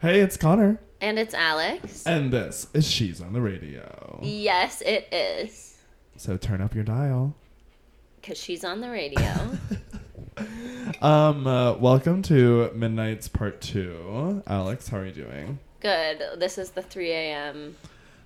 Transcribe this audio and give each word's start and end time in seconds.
Hey, 0.00 0.20
it's 0.20 0.38
Connor. 0.38 0.80
And 1.02 1.18
it's 1.18 1.34
Alex. 1.34 2.06
And 2.06 2.32
this 2.32 2.68
is 2.72 2.90
She's 2.90 3.20
on 3.20 3.34
the 3.34 3.42
Radio. 3.42 4.18
Yes, 4.22 4.80
it 4.80 5.12
is. 5.12 5.76
So 6.16 6.38
turn 6.38 6.62
up 6.62 6.74
your 6.74 6.84
dial. 6.84 7.34
Because 8.20 8.38
she's 8.38 8.64
on 8.64 8.80
the 8.80 8.90
radio. 8.90 9.28
Um, 11.00 11.46
uh, 11.46 11.74
welcome 11.74 12.22
to 12.22 12.70
Midnights 12.74 13.28
Part 13.28 13.60
2. 13.60 14.42
Alex, 14.46 14.88
how 14.88 14.98
are 14.98 15.06
you 15.06 15.12
doing? 15.12 15.58
Good. 15.80 16.22
This 16.38 16.58
is 16.58 16.70
the 16.70 16.82
3 16.82 17.10
a.m. 17.12 17.76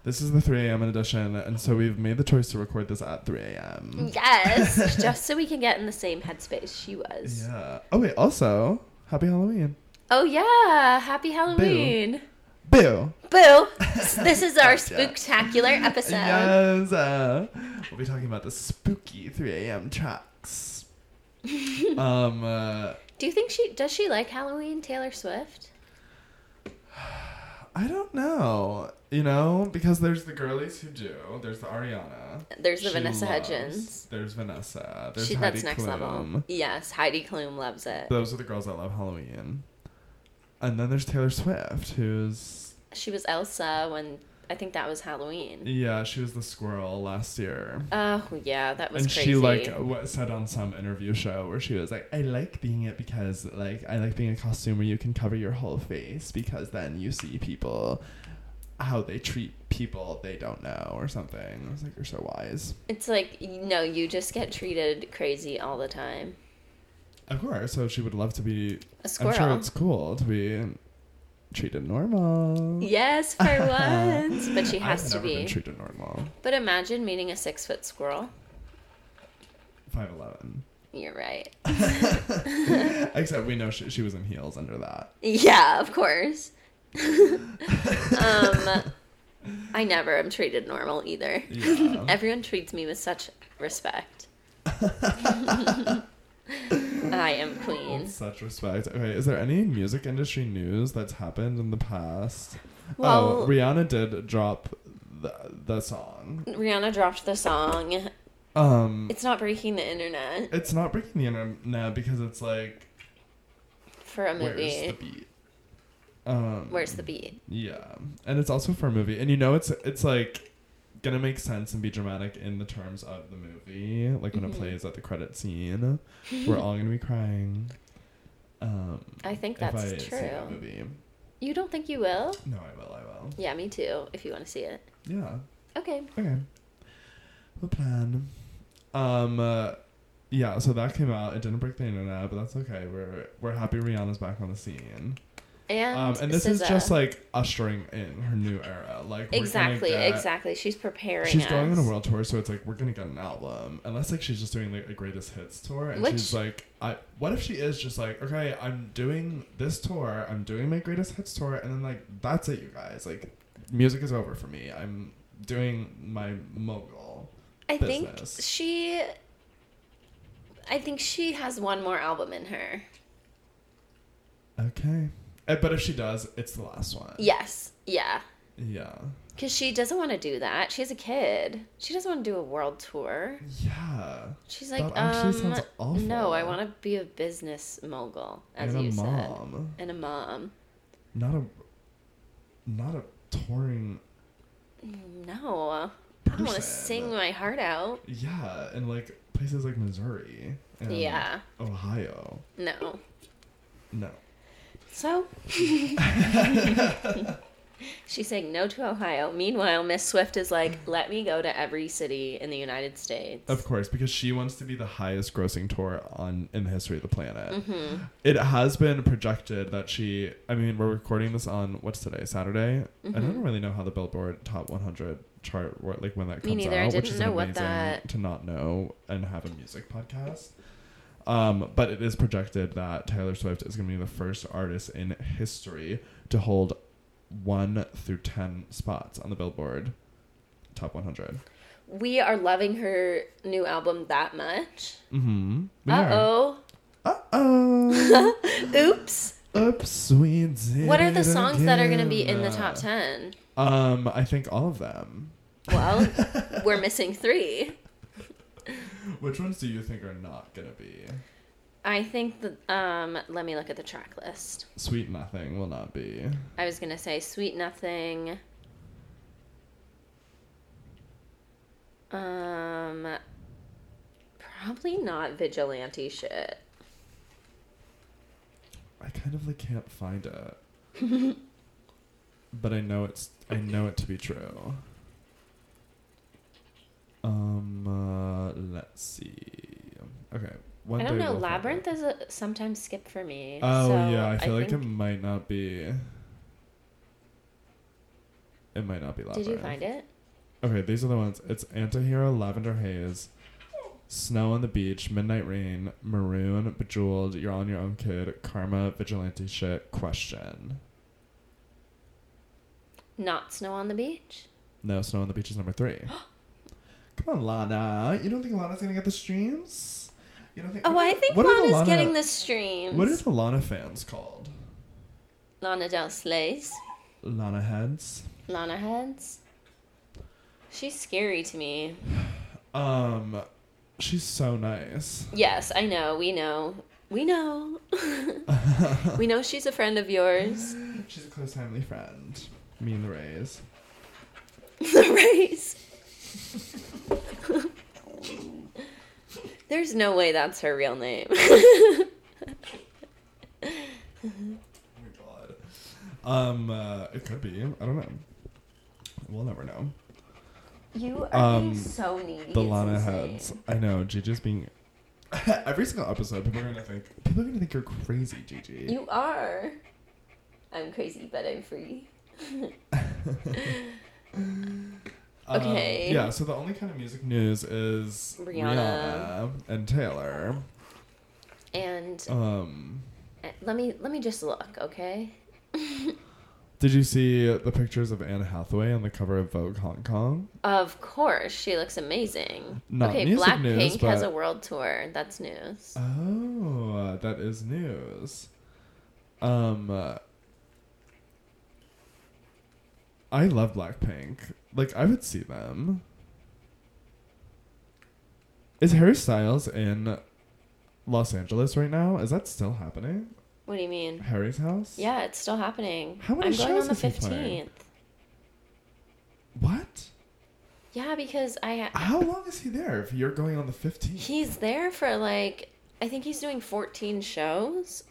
This 0.04 0.20
is 0.20 0.32
the 0.32 0.40
3 0.40 0.68
a.m. 0.68 0.82
edition, 0.82 1.36
and 1.36 1.60
so 1.60 1.76
we've 1.76 1.98
made 1.98 2.16
the 2.16 2.24
choice 2.24 2.48
to 2.50 2.58
record 2.58 2.88
this 2.88 3.02
at 3.02 3.26
3 3.26 3.40
a.m. 3.40 4.10
Yes, 4.14 4.96
just 5.02 5.26
so 5.26 5.36
we 5.36 5.44
can 5.46 5.60
get 5.60 5.78
in 5.78 5.86
the 5.86 5.92
same 5.92 6.20
headspace 6.22 6.82
she 6.84 6.96
was. 6.96 7.46
Yeah. 7.46 7.80
Oh, 7.92 7.98
wait, 7.98 8.14
also, 8.16 8.80
happy 9.06 9.26
Halloween. 9.26 9.76
Oh, 10.10 10.24
yeah. 10.24 11.00
Happy 11.00 11.32
Halloween. 11.32 12.22
Boo! 12.70 13.12
Boo. 13.30 13.66
this 13.78 14.42
is 14.42 14.56
our 14.56 14.74
spooktacular 14.74 15.82
episode. 15.82 16.12
Yes, 16.12 16.92
uh, 16.92 17.46
we'll 17.90 17.98
be 17.98 18.06
talking 18.06 18.26
about 18.26 18.42
the 18.42 18.50
spooky 18.50 19.28
3 19.28 19.50
a.m. 19.50 19.90
tracks. 19.90 20.86
um, 21.98 22.42
uh, 22.44 22.94
Do 23.18 23.26
you 23.26 23.32
think 23.32 23.50
she 23.50 23.72
does 23.74 23.92
she 23.92 24.08
like 24.08 24.28
Halloween, 24.28 24.80
Taylor 24.82 25.10
Swift? 25.12 25.70
I 27.76 27.86
don't 27.86 28.12
know, 28.12 28.90
you 29.10 29.22
know, 29.22 29.68
because 29.72 30.00
there's 30.00 30.24
the 30.24 30.32
girlies 30.32 30.80
who 30.80 30.88
do. 30.88 31.14
There's 31.42 31.60
the 31.60 31.66
Ariana. 31.68 32.44
There's 32.58 32.80
the 32.82 32.88
She 32.88 32.92
Vanessa 32.94 33.24
loves. 33.24 33.48
Hudgens. 33.48 34.04
There's 34.06 34.32
Vanessa. 34.32 35.12
There's 35.14 35.28
She, 35.28 35.34
Heidi 35.34 35.60
that's 35.60 35.64
next 35.64 35.86
level. 35.86 36.42
Yes, 36.48 36.90
Heidi 36.90 37.24
Klum 37.24 37.56
loves 37.56 37.86
it. 37.86 38.08
Those 38.08 38.34
are 38.34 38.36
the 38.36 38.42
girls 38.42 38.66
that 38.66 38.74
love 38.76 38.96
Halloween. 38.96 39.62
And 40.60 40.78
then 40.78 40.90
there's 40.90 41.04
Taylor 41.04 41.30
Swift, 41.30 41.90
who's 41.92 42.74
She 42.92 43.10
was 43.10 43.24
Elsa 43.28 43.88
when 43.90 44.18
I 44.50 44.54
think 44.54 44.72
that 44.72 44.88
was 44.88 45.02
Halloween. 45.02 45.60
yeah, 45.66 46.04
she 46.04 46.20
was 46.22 46.32
the 46.32 46.42
squirrel 46.42 47.02
last 47.02 47.38
year. 47.38 47.82
Oh 47.92 48.22
yeah, 48.44 48.72
that 48.74 48.90
was 48.92 49.02
and 49.02 49.12
crazy. 49.12 49.32
she 49.32 49.36
like 49.36 49.68
what 49.76 50.08
said 50.08 50.30
on 50.30 50.46
some 50.46 50.72
interview 50.74 51.12
show 51.12 51.46
where 51.48 51.60
she 51.60 51.74
was 51.74 51.90
like, 51.90 52.08
"I 52.14 52.22
like 52.22 52.60
being 52.62 52.84
it 52.84 52.96
because 52.96 53.44
like 53.52 53.84
I 53.88 53.98
like 53.98 54.16
being 54.16 54.30
a 54.30 54.36
costume 54.36 54.78
where 54.78 54.86
you 54.86 54.96
can 54.96 55.12
cover 55.12 55.36
your 55.36 55.52
whole 55.52 55.78
face 55.78 56.32
because 56.32 56.70
then 56.70 56.98
you 56.98 57.12
see 57.12 57.36
people 57.38 58.02
how 58.80 59.02
they 59.02 59.18
treat 59.18 59.52
people 59.68 60.20
they 60.22 60.36
don't 60.36 60.62
know 60.62 60.92
or 60.94 61.08
something." 61.08 61.66
I 61.68 61.70
was 61.70 61.82
like, 61.82 61.94
"You're 61.94 62.06
so 62.06 62.26
wise." 62.36 62.72
It's 62.88 63.06
like 63.06 63.40
no, 63.42 63.82
you 63.82 64.08
just 64.08 64.32
get 64.32 64.50
treated 64.50 65.12
crazy 65.12 65.60
all 65.60 65.76
the 65.76 65.88
time. 65.88 66.36
Of 67.30 67.40
course. 67.40 67.72
So 67.72 67.88
she 67.88 68.00
would 68.00 68.14
love 68.14 68.32
to 68.34 68.42
be. 68.42 68.78
A 69.04 69.08
squirrel. 69.08 69.30
I'm 69.32 69.36
sure 69.50 69.56
it's 69.58 69.70
cool 69.70 70.16
to 70.16 70.24
be 70.24 70.62
treated 71.54 71.86
normal. 71.88 72.82
Yes, 72.82 73.34
for 73.34 73.44
once, 73.68 74.48
but 74.50 74.66
she 74.66 74.78
has 74.78 75.04
I've 75.04 75.10
to 75.10 75.16
never 75.16 75.28
been 75.28 75.46
be. 75.46 75.52
treated 75.52 75.78
normal. 75.78 76.24
But 76.42 76.54
imagine 76.54 77.04
meeting 77.04 77.30
a 77.30 77.36
six 77.36 77.66
foot 77.66 77.84
squirrel. 77.84 78.28
Five 79.90 80.10
eleven. 80.10 80.62
You're 80.92 81.14
right. 81.14 81.54
Except 83.14 83.46
we 83.46 83.54
know 83.56 83.70
she, 83.70 83.90
she 83.90 84.00
was 84.02 84.14
in 84.14 84.24
heels 84.24 84.56
under 84.56 84.78
that. 84.78 85.12
Yeah, 85.22 85.80
of 85.80 85.92
course. 85.92 86.52
um, 86.98 88.82
I 89.74 89.84
never 89.84 90.16
am 90.16 90.30
treated 90.30 90.66
normal 90.66 91.02
either. 91.04 91.42
Yeah. 91.50 92.04
Everyone 92.08 92.42
treats 92.42 92.72
me 92.72 92.86
with 92.86 92.98
such 92.98 93.30
respect. 93.58 94.26
I 97.12 97.30
am 97.32 97.56
queen. 97.60 98.06
Such 98.06 98.42
respect. 98.42 98.88
Okay, 98.88 99.10
is 99.12 99.26
there 99.26 99.38
any 99.38 99.62
music 99.62 100.06
industry 100.06 100.44
news 100.44 100.92
that's 100.92 101.14
happened 101.14 101.58
in 101.58 101.70
the 101.70 101.76
past? 101.76 102.56
Well- 102.96 103.42
oh, 103.42 103.46
Rihanna 103.46 103.88
did 103.88 104.26
drop 104.26 104.74
the, 105.20 105.34
the 105.66 105.80
song. 105.80 106.44
Rihanna 106.46 106.92
dropped 106.92 107.24
the 107.26 107.36
song. 107.36 108.08
Um, 108.56 109.08
It's 109.10 109.22
not 109.22 109.38
breaking 109.38 109.76
the 109.76 109.86
internet 109.88 110.48
it's 110.52 110.72
not 110.72 110.92
breaking 110.92 111.20
the 111.20 111.26
internet 111.26 111.94
because 111.94 112.18
it's 112.20 112.42
like, 112.42 112.86
for 113.90 114.26
a 114.26 114.34
movie. 114.34 114.64
where's 114.64 114.86
the 114.86 114.92
beat? 114.94 115.28
Um, 116.26 116.66
Where's 116.70 116.92
the 116.94 117.02
beat? 117.02 117.40
Yeah, 117.48 117.94
and 118.26 118.38
it's 118.38 118.50
also 118.50 118.72
for 118.72 118.88
a 118.88 118.90
movie, 118.90 119.18
and 119.18 119.30
you 119.30 119.36
know 119.36 119.54
it's 119.54 119.70
it's 119.84 120.02
like 120.04 120.47
gonna 121.02 121.18
make 121.18 121.38
sense 121.38 121.72
and 121.74 121.82
be 121.82 121.90
dramatic 121.90 122.36
in 122.36 122.58
the 122.58 122.64
terms 122.64 123.02
of 123.02 123.30
the 123.30 123.36
movie, 123.36 124.08
like 124.20 124.34
when 124.34 124.44
Mhm. 124.44 124.50
it 124.52 124.56
plays 124.56 124.84
at 124.84 124.94
the 124.94 125.00
credit 125.00 125.36
scene, 125.36 125.98
we're 126.46 126.58
all 126.58 126.76
gonna 126.76 126.90
be 126.90 126.98
crying. 126.98 127.70
Um, 128.60 129.04
I 129.24 129.34
think 129.36 129.58
that's 129.58 129.76
I 129.84 129.88
that 129.90 130.00
true. 130.00 130.50
movie, 130.50 130.84
You 131.40 131.54
don't 131.54 131.70
think 131.70 131.88
you 131.88 132.00
will? 132.00 132.34
no, 132.46 132.56
I 132.58 132.76
will, 132.76 132.92
I 132.92 133.02
will. 133.02 133.30
Yeah, 133.36 133.54
me 133.54 133.68
too, 133.68 134.06
if 134.12 134.24
you 134.24 134.32
want 134.32 134.44
to 134.44 134.50
see 134.50 134.60
it. 134.60 134.80
Yeah, 135.06 135.38
Okay. 135.76 136.02
okay. 136.18 136.36
We'll 137.60 137.68
plan. 137.68 138.28
Um, 138.94 139.38
uh, 139.38 139.74
yeah, 140.30 140.58
so 140.58 140.72
that 140.72 140.94
came 140.94 141.10
out. 141.12 141.34
It 141.34 141.42
didn't 141.42 141.58
break 141.58 141.76
the 141.76 141.84
internet, 141.84 142.30
but 142.30 142.36
that's 142.36 142.56
okay. 142.56 142.86
We're 142.86 143.28
we're 143.40 143.52
happy 143.52 143.78
Rihanna's 143.78 144.18
back 144.18 144.40
on 144.40 144.50
the 144.50 144.56
scene. 144.56 145.16
And, 145.70 145.98
Um, 145.98 146.16
and 146.22 146.32
this 146.32 146.46
is 146.46 146.60
just 146.60 146.90
like 146.90 147.20
ushering 147.34 147.84
in 147.92 148.22
her 148.22 148.34
new 148.34 148.58
era. 148.62 149.02
Like 149.06 149.28
exactly, 149.32 149.90
get- 149.90 150.14
exactly. 150.14 150.54
She's 150.54 150.74
preparing. 150.76 151.30
She's 151.30 151.44
going 151.44 151.70
on 151.70 151.78
a 151.78 151.82
world 151.82 152.04
tour, 152.04 152.24
so 152.24 152.38
it's 152.38 152.48
like 152.48 152.64
we're 152.64 152.72
gonna 152.74 152.92
get 152.92 153.04
an 153.06 153.18
album. 153.18 153.80
Unless 153.84 154.10
like 154.10 154.22
she's 154.22 154.40
just 154.40 154.52
doing 154.54 154.72
like 154.72 154.88
a 154.88 154.94
greatest 154.94 155.34
hits 155.34 155.60
tour, 155.60 155.90
and 155.90 156.02
Which- 156.02 156.12
she's 156.14 156.32
like, 156.32 156.64
I. 156.80 156.96
What 157.18 157.32
if 157.34 157.42
she 157.42 157.54
is 157.54 157.78
just 157.82 157.98
like, 157.98 158.22
okay, 158.22 158.56
I'm 158.62 158.90
doing 158.94 159.44
this 159.58 159.78
tour, 159.78 160.26
I'm 160.30 160.42
doing 160.44 160.70
my 160.70 160.78
greatest 160.78 161.14
hits 161.16 161.34
tour, 161.34 161.56
and 161.56 161.70
then 161.70 161.82
like 161.82 162.02
that's 162.22 162.48
it, 162.48 162.60
you 162.62 162.70
guys. 162.74 163.04
Like, 163.04 163.30
music 163.70 164.02
is 164.02 164.12
over 164.12 164.34
for 164.34 164.46
me. 164.46 164.72
I'm 164.72 165.12
doing 165.44 165.94
my 166.02 166.32
mogul. 166.54 167.28
I 167.68 167.76
think 167.76 168.08
she. 168.40 169.02
I 170.70 170.78
think 170.78 170.98
she 171.00 171.32
has 171.32 171.60
one 171.60 171.82
more 171.82 171.98
album 171.98 172.32
in 172.32 172.46
her. 172.46 172.82
Okay, 174.58 175.08
but 175.56 175.72
if 175.72 175.80
she 175.80 175.92
does, 175.92 176.28
it's 176.36 176.52
the 176.52 176.62
last 176.62 176.94
one. 176.98 177.14
Yes. 177.18 177.72
Yeah. 177.86 178.20
Yeah. 178.56 178.94
Because 179.34 179.54
she 179.54 179.72
doesn't 179.72 179.96
want 179.96 180.10
to 180.10 180.18
do 180.18 180.40
that. 180.40 180.72
She 180.72 180.82
has 180.82 180.90
a 180.90 180.94
kid. 180.96 181.60
She 181.78 181.94
doesn't 181.94 182.10
want 182.10 182.24
to 182.24 182.30
do 182.30 182.36
a 182.36 182.42
world 182.42 182.80
tour. 182.80 183.38
Yeah. 183.60 184.24
She's 184.48 184.72
like, 184.72 184.82
um, 184.96 185.32
sounds 185.32 185.60
awful. 185.78 185.94
no, 186.02 186.32
I 186.32 186.42
want 186.42 186.60
to 186.60 186.74
be 186.80 186.96
a 186.96 187.04
business 187.04 187.78
mogul, 187.86 188.42
as 188.56 188.74
and 188.74 188.82
you 188.84 188.88
a 188.90 188.92
said, 188.92 189.04
mom, 189.04 189.74
and 189.78 189.90
a 189.92 189.94
mom. 189.94 190.50
not 191.14 191.34
a, 191.36 191.42
not 192.66 192.96
a 192.96 193.02
touring. 193.30 194.00
No, 194.82 195.70
I 195.70 195.90
don't 196.30 196.40
want 196.44 196.56
to 196.56 196.62
sing 196.62 197.10
my 197.12 197.30
heart 197.30 197.58
out. 197.60 198.00
Yeah, 198.06 198.70
and 198.74 198.88
like 198.88 199.20
places 199.34 199.64
like 199.64 199.76
Missouri 199.76 200.56
and 200.80 200.96
Yeah. 200.96 201.40
Ohio. 201.60 202.40
No. 202.56 202.98
No. 203.92 204.10
So 204.92 205.26
she's 208.06 208.26
saying 208.26 208.50
no 208.52 208.66
to 208.66 208.88
Ohio. 208.90 209.30
Meanwhile, 209.32 209.84
Miss 209.84 210.02
Swift 210.02 210.36
is 210.36 210.50
like, 210.50 210.76
let 210.86 211.08
me 211.10 211.22
go 211.22 211.40
to 211.40 211.56
every 211.58 211.86
city 211.88 212.36
in 212.40 212.50
the 212.50 212.56
United 212.56 212.98
States. 212.98 213.48
Of 213.48 213.64
course, 213.64 213.88
because 213.88 214.10
she 214.10 214.32
wants 214.32 214.56
to 214.56 214.64
be 214.64 214.74
the 214.74 214.86
highest 214.86 215.34
grossing 215.34 215.72
tour 215.72 216.02
on 216.12 216.48
in 216.52 216.64
the 216.64 216.70
history 216.70 216.96
of 216.96 217.02
the 217.02 217.08
planet. 217.08 217.52
Mm-hmm. 217.52 218.02
It 218.24 218.36
has 218.36 218.76
been 218.76 219.02
projected 219.04 219.70
that 219.70 219.88
she 219.88 220.32
I 220.48 220.54
mean, 220.56 220.76
we're 220.78 220.88
recording 220.88 221.32
this 221.32 221.46
on 221.46 221.74
what's 221.74 222.00
today? 222.00 222.24
Saturday? 222.24 222.84
I 223.04 223.08
Mm-hmm. 223.08 223.12
don't 223.12 223.42
really 223.42 223.60
know 223.60 223.72
how 223.72 223.84
the 223.84 223.90
Billboard 223.92 224.44
Top 224.44 224.68
100 224.70 225.18
chart 225.42 225.82
wor- 225.82 225.96
like 226.00 226.14
when 226.16 226.26
that 226.28 226.42
Me 226.44 226.50
comes 226.52 226.64
neither. 226.64 226.76
I 226.76 226.86
out, 226.86 226.94
which 226.94 227.04
didn't 227.04 227.14
is 227.14 227.20
know 227.20 227.30
what 227.32 227.44
amazing 227.44 227.62
that- 227.62 228.08
to 228.08 228.18
not 228.18 228.44
know 228.44 228.96
and 229.08 229.24
have 229.26 229.44
a 229.44 229.50
music 229.50 229.88
podcast. 229.92 230.48
Um, 231.28 231.70
but 231.76 231.90
it 231.90 232.00
is 232.00 232.16
projected 232.16 232.72
that 232.72 233.06
Taylor 233.06 233.34
Swift 233.34 233.62
is 233.62 233.76
going 233.76 233.86
to 233.88 233.94
be 233.94 234.00
the 234.00 234.10
first 234.10 234.46
artist 234.50 234.88
in 234.90 235.10
history 235.36 236.00
to 236.30 236.38
hold 236.38 236.72
one 237.44 237.84
through 237.94 238.18
ten 238.18 238.64
spots 238.70 239.18
on 239.18 239.28
the 239.28 239.36
Billboard 239.36 239.92
Top 240.74 240.94
100. 240.94 241.38
We 241.86 242.20
are 242.20 242.36
loving 242.36 242.76
her 242.76 243.22
new 243.44 243.66
album 243.66 244.06
that 244.08 244.36
much. 244.36 244.96
Mm-hmm. 245.12 245.64
Uh 245.88 246.08
oh. 246.10 246.56
Uh 247.04 247.14
oh. 247.32 248.34
Oops. 248.74 249.34
Oops, 249.56 250.10
we 250.12 250.46
did 250.46 250.86
What 250.86 251.00
are 251.00 251.10
the 251.10 251.24
songs 251.24 251.64
that 251.64 251.80
are 251.80 251.88
going 251.88 251.98
to 251.98 252.06
be 252.06 252.26
in 252.26 252.42
the 252.42 252.50
top 252.50 252.74
10? 252.76 253.34
Um, 253.56 254.10
I 254.14 254.24
think 254.24 254.52
all 254.52 254.68
of 254.68 254.78
them. 254.78 255.30
Well, 255.68 256.06
we're 256.64 256.80
missing 256.80 257.12
three. 257.12 257.72
Which 259.20 259.40
ones 259.40 259.58
do 259.58 259.66
you 259.66 259.82
think 259.82 260.02
are 260.04 260.14
not 260.14 260.54
gonna 260.54 260.72
be? 260.76 261.04
I 261.84 262.02
think 262.02 262.40
that, 262.42 262.70
um, 262.70 263.18
let 263.28 263.44
me 263.44 263.56
look 263.56 263.70
at 263.70 263.76
the 263.76 263.82
track 263.82 264.14
list. 264.22 264.66
Sweet 264.76 265.08
Nothing 265.08 265.58
will 265.58 265.68
not 265.68 265.94
be. 265.94 266.24
I 266.58 266.66
was 266.66 266.78
to 266.90 266.98
say 266.98 267.20
Sweet 267.20 267.56
Nothing. 267.56 268.38
Um, 272.10 273.06
probably 274.38 274.96
not 274.96 275.32
vigilante 275.32 276.08
shit. 276.08 276.58
I 279.00 279.08
kind 279.10 279.34
of 279.34 279.46
like 279.46 279.58
can't 279.58 279.90
find 279.90 280.26
it. 280.26 280.56
but 282.52 282.72
I 282.72 282.80
know 282.80 283.04
it's 283.04 283.30
I 283.50 283.56
know 283.56 283.86
it 283.86 283.96
to 283.98 284.06
be 284.06 284.18
true. 284.18 284.74
Um, 287.24 287.86
uh, 287.86 288.52
let's 288.72 289.02
see. 289.02 289.34
Okay, 290.34 290.52
one 290.84 291.00
I 291.00 291.04
don't 291.04 291.18
know. 291.18 291.32
Labyrinth 291.32 291.88
is 291.88 292.02
a, 292.02 292.16
sometimes 292.28 292.80
skip 292.80 293.08
for 293.08 293.24
me. 293.24 293.60
Oh 293.62 293.88
so 293.88 293.94
yeah, 294.10 294.28
I 294.28 294.38
feel 294.38 294.54
like 294.54 294.70
think- 294.70 294.82
it 294.82 294.86
might 294.86 295.22
not 295.22 295.48
be. 295.48 295.92
It 298.74 298.86
might 298.86 299.02
not 299.02 299.16
be 299.16 299.24
Labyrinth. 299.24 299.46
Did 299.46 299.52
you 299.52 299.58
find 299.58 299.82
it? 299.82 300.04
Okay, 300.62 300.82
these 300.82 301.04
are 301.04 301.08
the 301.08 301.16
ones. 301.16 301.40
It's 301.48 301.64
Antihero, 301.64 302.36
Lavender 302.36 302.74
Haze, 302.74 303.28
Snow 304.06 304.52
on 304.52 304.60
the 304.60 304.68
Beach, 304.68 305.10
Midnight 305.10 305.46
Rain, 305.46 305.92
Maroon, 306.02 306.74
Bejeweled, 306.78 307.34
You're 307.34 307.52
on 307.52 307.68
Your 307.68 307.78
Own 307.78 307.96
Kid, 307.96 308.42
Karma, 308.42 308.90
Vigilante 308.92 309.46
Shit, 309.46 309.90
Question. 309.90 310.80
Not 313.16 313.52
Snow 313.52 313.72
on 313.72 313.88
the 313.88 313.94
Beach. 313.94 314.46
No, 314.82 315.02
Snow 315.02 315.22
on 315.22 315.28
the 315.28 315.34
Beach 315.34 315.50
is 315.50 315.56
number 315.56 315.72
three. 315.72 316.00
Come 317.24 317.38
on, 317.38 317.42
Lana. 317.44 318.20
You 318.22 318.30
don't 318.30 318.42
think 318.42 318.54
Lana's 318.54 318.80
gonna 318.80 318.94
get 318.94 319.04
the 319.04 319.10
streams? 319.10 320.10
You 320.54 320.62
don't 320.62 320.72
think? 320.72 320.88
Oh, 320.88 320.96
I 320.98 321.14
think 321.14 321.36
Lana's 321.36 321.72
Lana- 321.72 321.86
getting 321.86 322.12
the 322.12 322.22
streams. 322.22 322.94
What 322.94 323.08
are 323.08 323.16
the 323.16 323.30
Lana 323.30 323.60
fans 323.60 324.04
called? 324.04 324.48
Lana 325.60 325.88
Del 325.88 326.10
Slays. 326.10 326.72
Lana 327.22 327.60
heads. 327.60 328.22
Lana 328.46 328.76
heads. 328.76 329.38
She's 330.70 330.98
scary 330.98 331.42
to 331.42 331.56
me. 331.56 331.96
Um, 332.74 333.42
she's 333.98 334.22
so 334.22 334.56
nice. 334.56 335.26
Yes, 335.32 335.72
I 335.74 335.86
know. 335.86 336.16
We 336.16 336.32
know. 336.32 336.76
We 337.10 337.24
know. 337.24 337.80
we 339.18 339.26
know 339.26 339.42
she's 339.42 339.66
a 339.66 339.72
friend 339.72 339.98
of 339.98 340.10
yours. 340.10 340.76
She's 341.08 341.26
a 341.26 341.30
close 341.30 341.54
family 341.54 341.80
friend. 341.80 342.40
Me 342.80 342.92
and 342.92 343.04
the 343.04 343.08
Rays. 343.08 343.62
the 344.78 345.12
race. 345.14 345.74
There's 349.68 349.94
no 349.94 350.16
way 350.16 350.32
that's 350.32 350.60
her 350.62 350.74
real 350.76 350.96
name. 350.96 351.26
Oh 351.30 352.04
my 354.24 354.30
god. 355.18 355.54
Um, 356.24 356.70
uh, 356.70 357.06
it 357.14 357.24
could 357.26 357.40
be. 357.40 357.62
I 357.80 357.84
don't 357.84 357.96
know. 357.96 358.08
We'll 359.28 359.44
never 359.44 359.64
know. 359.64 359.90
you 360.94 361.24
are 361.32 361.36
Um, 361.36 361.70
being 361.70 361.82
so 361.82 362.18
needy. 362.18 362.52
The 362.52 362.60
Lana 362.62 362.98
heads. 362.98 363.52
I 363.66 363.74
know. 363.74 364.04
Gigi's 364.04 364.40
being. 364.40 364.68
Every 365.46 365.84
single 365.84 366.10
episode, 366.10 366.44
people 366.44 366.60
are 366.60 366.64
gonna 366.64 366.80
think. 366.82 367.04
People 367.24 367.42
are 367.42 367.46
gonna 367.46 367.58
think 367.58 367.72
you're 367.74 367.82
crazy, 367.82 368.38
Gigi. 368.46 368.86
You 368.90 369.06
are. 369.08 369.72
I'm 370.72 370.92
crazy, 370.92 371.28
but 371.30 371.44
I'm 371.46 371.62
free. 371.62 372.08
Um, 375.48 375.62
okay. 375.62 376.12
yeah. 376.12 376.30
So 376.30 376.44
the 376.44 376.54
only 376.54 376.74
kind 376.74 376.90
of 376.92 376.98
music 376.98 377.24
news 377.24 377.64
is 377.64 378.36
Rihanna. 378.40 378.74
Rihanna 378.74 379.50
and 379.68 379.88
Taylor. 379.88 380.54
And 381.74 382.24
Um, 382.30 383.02
uh, 383.42 383.48
let 383.62 383.76
me 383.76 383.94
let 384.00 384.12
me 384.12 384.20
just 384.20 384.42
look, 384.42 384.76
okay? 384.80 385.30
did 386.78 386.92
you 386.92 387.02
see 387.02 387.46
the 387.46 387.72
pictures 387.72 388.10
of 388.10 388.22
Anne 388.22 388.42
Hathaway 388.42 388.92
on 388.92 389.02
the 389.02 389.10
cover 389.10 389.38
of 389.38 389.52
Vogue 389.52 389.78
Hong 389.78 390.02
Kong? 390.02 390.48
Of 390.64 391.00
course, 391.00 391.52
she 391.52 391.76
looks 391.76 391.96
amazing. 391.96 392.82
Not 392.88 393.10
okay, 393.10 393.26
Blackpink 393.26 394.00
has 394.00 394.22
a 394.22 394.30
world 394.30 394.62
tour. 394.62 395.06
That's 395.12 395.40
news. 395.40 395.94
Oh, 395.96 397.18
that 397.20 397.38
is 397.40 397.62
news. 397.64 398.48
Um, 399.40 399.90
I 403.30 403.44
love 403.46 403.74
Blackpink. 403.74 404.38
Like, 404.74 404.94
I 404.94 405.04
would 405.04 405.24
see 405.24 405.40
them. 405.40 406.02
Is 408.80 408.92
Harry 408.92 409.14
Styles 409.16 409.66
in 409.66 410.18
Los 411.06 411.34
Angeles 411.34 411.76
right 411.76 411.90
now? 411.90 412.18
Is 412.18 412.30
that 412.30 412.46
still 412.46 412.74
happening? 412.74 413.28
What 413.64 413.76
do 413.76 413.82
you 413.82 413.88
mean? 413.88 414.18
Harry's 414.18 414.58
house? 414.58 414.96
Yeah, 414.96 415.22
it's 415.24 415.38
still 415.38 415.56
happening. 415.56 416.20
How 416.22 416.34
many 416.34 416.52
I'm 416.52 416.56
going 416.56 416.68
shows 416.68 416.88
on 416.88 416.94
the 416.94 417.06
is 417.06 417.14
he 417.16 417.20
playing? 417.20 417.64
15th. 417.66 417.68
What? 419.60 420.04
Yeah, 420.92 421.14
because 421.14 421.58
I 421.62 421.90
How 421.92 422.20
long 422.20 422.44
is 422.46 422.60
he 422.60 422.70
there 422.70 423.02
if 423.02 423.12
you're 423.12 423.32
going 423.32 423.56
on 423.56 423.66
the 423.66 423.72
15th? 423.72 424.16
he's 424.16 424.56
there 424.56 424.90
for 424.90 425.16
like 425.16 425.70
I 426.00 426.08
think 426.08 426.24
he's 426.24 426.40
doing 426.40 426.60
14 426.60 427.20
shows. 427.20 428.04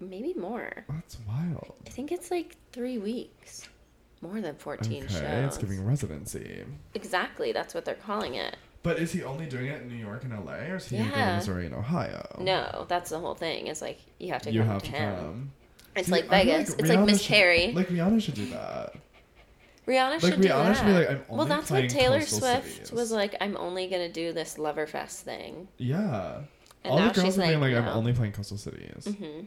Maybe 0.00 0.32
more. 0.34 0.84
That's 0.88 1.18
wild. 1.28 1.74
I 1.86 1.90
think 1.90 2.10
it's 2.12 2.30
like 2.30 2.56
3 2.72 2.98
weeks. 2.98 3.68
More 4.20 4.40
than 4.40 4.56
14 4.56 5.04
Okay, 5.04 5.12
shows. 5.12 5.22
it's 5.22 5.58
giving 5.58 5.84
residency. 5.84 6.64
Exactly, 6.94 7.52
that's 7.52 7.74
what 7.74 7.84
they're 7.84 7.94
calling 7.94 8.34
it. 8.34 8.56
But 8.82 8.98
is 8.98 9.12
he 9.12 9.22
only 9.22 9.46
doing 9.46 9.66
it 9.66 9.82
in 9.82 9.88
New 9.88 9.94
York 9.96 10.24
and 10.24 10.32
LA, 10.44 10.54
or 10.70 10.76
is 10.76 10.88
he 10.88 10.96
going 10.98 11.10
to 11.10 11.16
Yeah. 11.16 11.36
Missouri 11.36 11.66
and 11.66 11.74
Ohio? 11.74 12.36
No, 12.40 12.86
that's 12.88 13.10
the 13.10 13.18
whole 13.18 13.34
thing. 13.34 13.66
It's 13.66 13.82
like 13.82 14.00
you 14.18 14.32
have 14.32 14.42
to 14.42 14.50
you 14.52 14.60
come 14.60 14.68
have 14.68 14.82
to 14.84 14.90
him. 14.90 15.14
come. 15.16 15.52
It's 15.96 16.06
See, 16.06 16.12
like 16.12 16.28
Vegas. 16.28 16.74
it's 16.74 16.88
like 16.88 17.00
Miss 17.00 17.26
Carey. 17.26 17.72
Like 17.72 17.88
Rihanna 17.88 18.22
should 18.22 18.34
do 18.34 18.46
that. 18.50 18.94
Rihanna 19.86 20.10
like, 20.10 20.20
should 20.20 20.40
do 20.42 20.48
that. 20.48 20.76
should 20.76 20.86
be 20.86 20.92
like, 20.92 21.08
I'm 21.10 21.24
well, 21.28 21.46
that's 21.46 21.70
what 21.70 21.88
Taylor 21.88 22.20
Swift 22.20 22.70
cities. 22.72 22.92
was 22.92 23.10
like. 23.10 23.34
I'm 23.40 23.56
only 23.56 23.88
gonna 23.88 24.12
do 24.12 24.32
this 24.32 24.56
Loverfest 24.58 25.20
thing, 25.22 25.68
Yeah. 25.78 26.42
and 26.84 26.92
All 26.92 26.98
now 26.98 27.08
the 27.08 27.14
girls 27.14 27.24
she's 27.34 27.38
are 27.38 27.46
being 27.46 27.60
like, 27.60 27.72
like, 27.74 27.82
I'm 27.82 27.88
only 27.96 28.12
playing 28.12 28.32
coastal 28.32 28.58
cities 28.58 29.06
hmm 29.18 29.40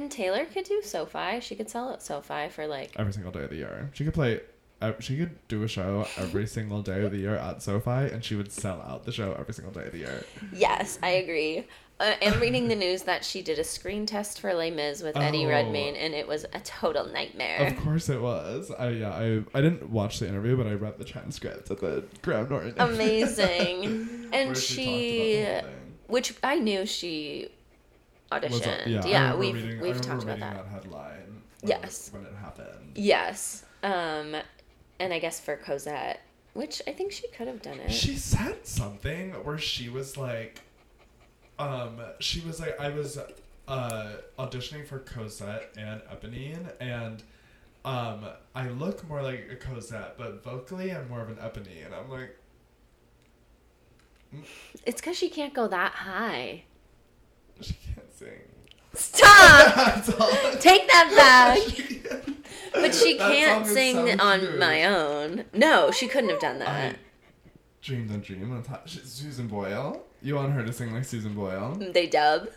And 0.00 0.10
Taylor 0.10 0.46
could 0.46 0.64
do 0.64 0.80
SoFi. 0.82 1.40
She 1.40 1.54
could 1.54 1.68
sell 1.68 1.90
at 1.92 2.02
SoFi 2.02 2.48
for 2.48 2.66
like 2.66 2.92
every 2.96 3.12
single 3.12 3.30
day 3.32 3.44
of 3.44 3.50
the 3.50 3.56
year. 3.56 3.90
She 3.92 4.04
could 4.04 4.14
play. 4.14 4.40
Uh, 4.80 4.92
she 4.98 5.18
could 5.18 5.36
do 5.48 5.62
a 5.62 5.68
show 5.68 6.06
every 6.16 6.46
single 6.56 6.80
day 6.80 7.02
of 7.04 7.12
the 7.12 7.18
year 7.18 7.34
at 7.36 7.62
SoFi, 7.62 8.10
and 8.12 8.24
she 8.24 8.34
would 8.34 8.50
sell 8.50 8.80
out 8.80 9.04
the 9.04 9.12
show 9.12 9.36
every 9.38 9.52
single 9.52 9.72
day 9.74 9.84
of 9.84 9.92
the 9.92 9.98
year. 9.98 10.24
Yes, 10.54 10.98
I 11.02 11.10
agree. 11.10 11.66
Uh, 12.00 12.14
I'm 12.22 12.40
reading 12.40 12.66
the 12.68 12.74
news 12.76 13.02
that 13.02 13.22
she 13.26 13.42
did 13.42 13.58
a 13.58 13.64
screen 13.64 14.06
test 14.06 14.40
for 14.40 14.54
Les 14.54 14.70
Mis 14.70 15.02
with 15.02 15.18
Eddie 15.18 15.44
Oh. 15.44 15.50
Redmayne, 15.50 15.96
and 15.96 16.14
it 16.14 16.26
was 16.26 16.44
a 16.54 16.60
total 16.60 17.04
nightmare. 17.04 17.66
Of 17.66 17.76
course 17.84 18.08
it 18.08 18.22
was. 18.22 18.70
I 18.70 18.88
yeah. 18.88 19.10
I 19.10 19.42
I 19.52 19.60
didn't 19.60 19.90
watch 19.90 20.18
the 20.18 20.26
interview, 20.28 20.56
but 20.56 20.66
I 20.66 20.72
read 20.72 20.96
the 20.96 21.04
transcript 21.04 21.70
at 21.70 21.78
the 21.80 22.04
Graham 22.22 22.48
Norton. 22.48 22.72
Amazing. 22.78 24.06
Where 24.30 24.40
and 24.40 24.56
she 24.56 24.74
she, 24.74 24.84
talked 24.84 24.86
about 24.86 25.60
the 25.60 25.68
whole 25.68 25.72
thing. 25.74 25.80
which 26.06 26.34
I 26.42 26.58
knew 26.58 26.86
she 26.86 27.42
Was, 27.42 27.50
auditioned. 28.32 28.86
yeah, 28.86 29.04
yeah, 29.06 29.34
we've 29.34 29.54
reading, 29.54 29.80
we've 29.80 30.00
talked 30.00 30.22
about 30.22 30.38
reading 30.38 30.54
that. 30.54 30.66
headline. 30.66 31.42
when 31.60 31.70
Yes. 31.70 32.08
it, 32.08 32.14
when 32.14 32.26
it 32.26 32.34
happened. 32.40 32.92
Yes. 32.94 33.64
Um, 33.82 34.36
and 34.98 35.12
I 35.12 35.18
guess 35.18 35.40
for 35.40 35.56
Cosette, 35.56 36.20
which 36.54 36.82
I 36.86 36.92
think 36.92 37.12
she 37.12 37.28
could 37.28 37.46
have 37.48 37.62
done 37.62 37.78
it. 37.80 37.90
She 37.92 38.14
said 38.16 38.66
something 38.66 39.32
where 39.44 39.58
she 39.58 39.88
was 39.88 40.16
like, 40.16 40.60
um, 41.58 42.00
she 42.18 42.40
was 42.40 42.60
like, 42.60 42.78
I 42.80 42.88
was 42.90 43.18
uh, 43.68 44.12
auditioning 44.38 44.86
for 44.86 44.98
Cosette 45.00 45.70
and 45.76 46.00
Eponine, 46.02 46.72
and 46.80 47.22
um, 47.84 48.26
I 48.54 48.68
look 48.68 49.06
more 49.08 49.22
like 49.22 49.48
a 49.50 49.56
Cosette, 49.56 50.16
but 50.18 50.42
vocally 50.44 50.92
I'm 50.92 51.08
more 51.08 51.20
of 51.22 51.28
an 51.28 51.36
Eponine. 51.36 51.86
And 51.86 51.94
I'm 51.94 52.10
like, 52.10 52.36
It's 54.86 55.00
because 55.00 55.16
she 55.16 55.28
can't 55.28 55.54
go 55.54 55.66
that 55.68 55.92
high. 55.92 56.64
she 57.64 57.74
can't 57.94 58.12
sing. 58.12 58.40
Stop! 58.94 60.04
Take 60.60 60.86
that 60.88 61.12
back. 61.16 62.22
But 62.72 62.94
she 62.94 63.16
That 63.18 63.32
can't 63.32 63.66
song 63.66 63.70
is 63.70 63.72
sing 63.74 63.96
so 64.18 64.24
on 64.24 64.40
cute. 64.40 64.58
my 64.58 64.84
own. 64.84 65.44
No, 65.52 65.90
she 65.90 66.06
couldn't 66.08 66.30
have 66.30 66.40
done 66.40 66.62
I 66.62 66.64
that. 66.64 66.96
dreamed 67.82 68.10
a 68.10 68.18
dream. 68.18 68.52
on 68.52 68.62
top- 68.62 68.86
she- 68.88 69.00
Susan 69.00 69.46
Boyle. 69.48 70.02
You 70.22 70.34
want 70.36 70.52
her 70.52 70.64
to 70.64 70.72
sing 70.72 70.92
like 70.92 71.04
Susan 71.04 71.34
Boyle? 71.34 71.74
They 71.78 72.06
dub. 72.06 72.48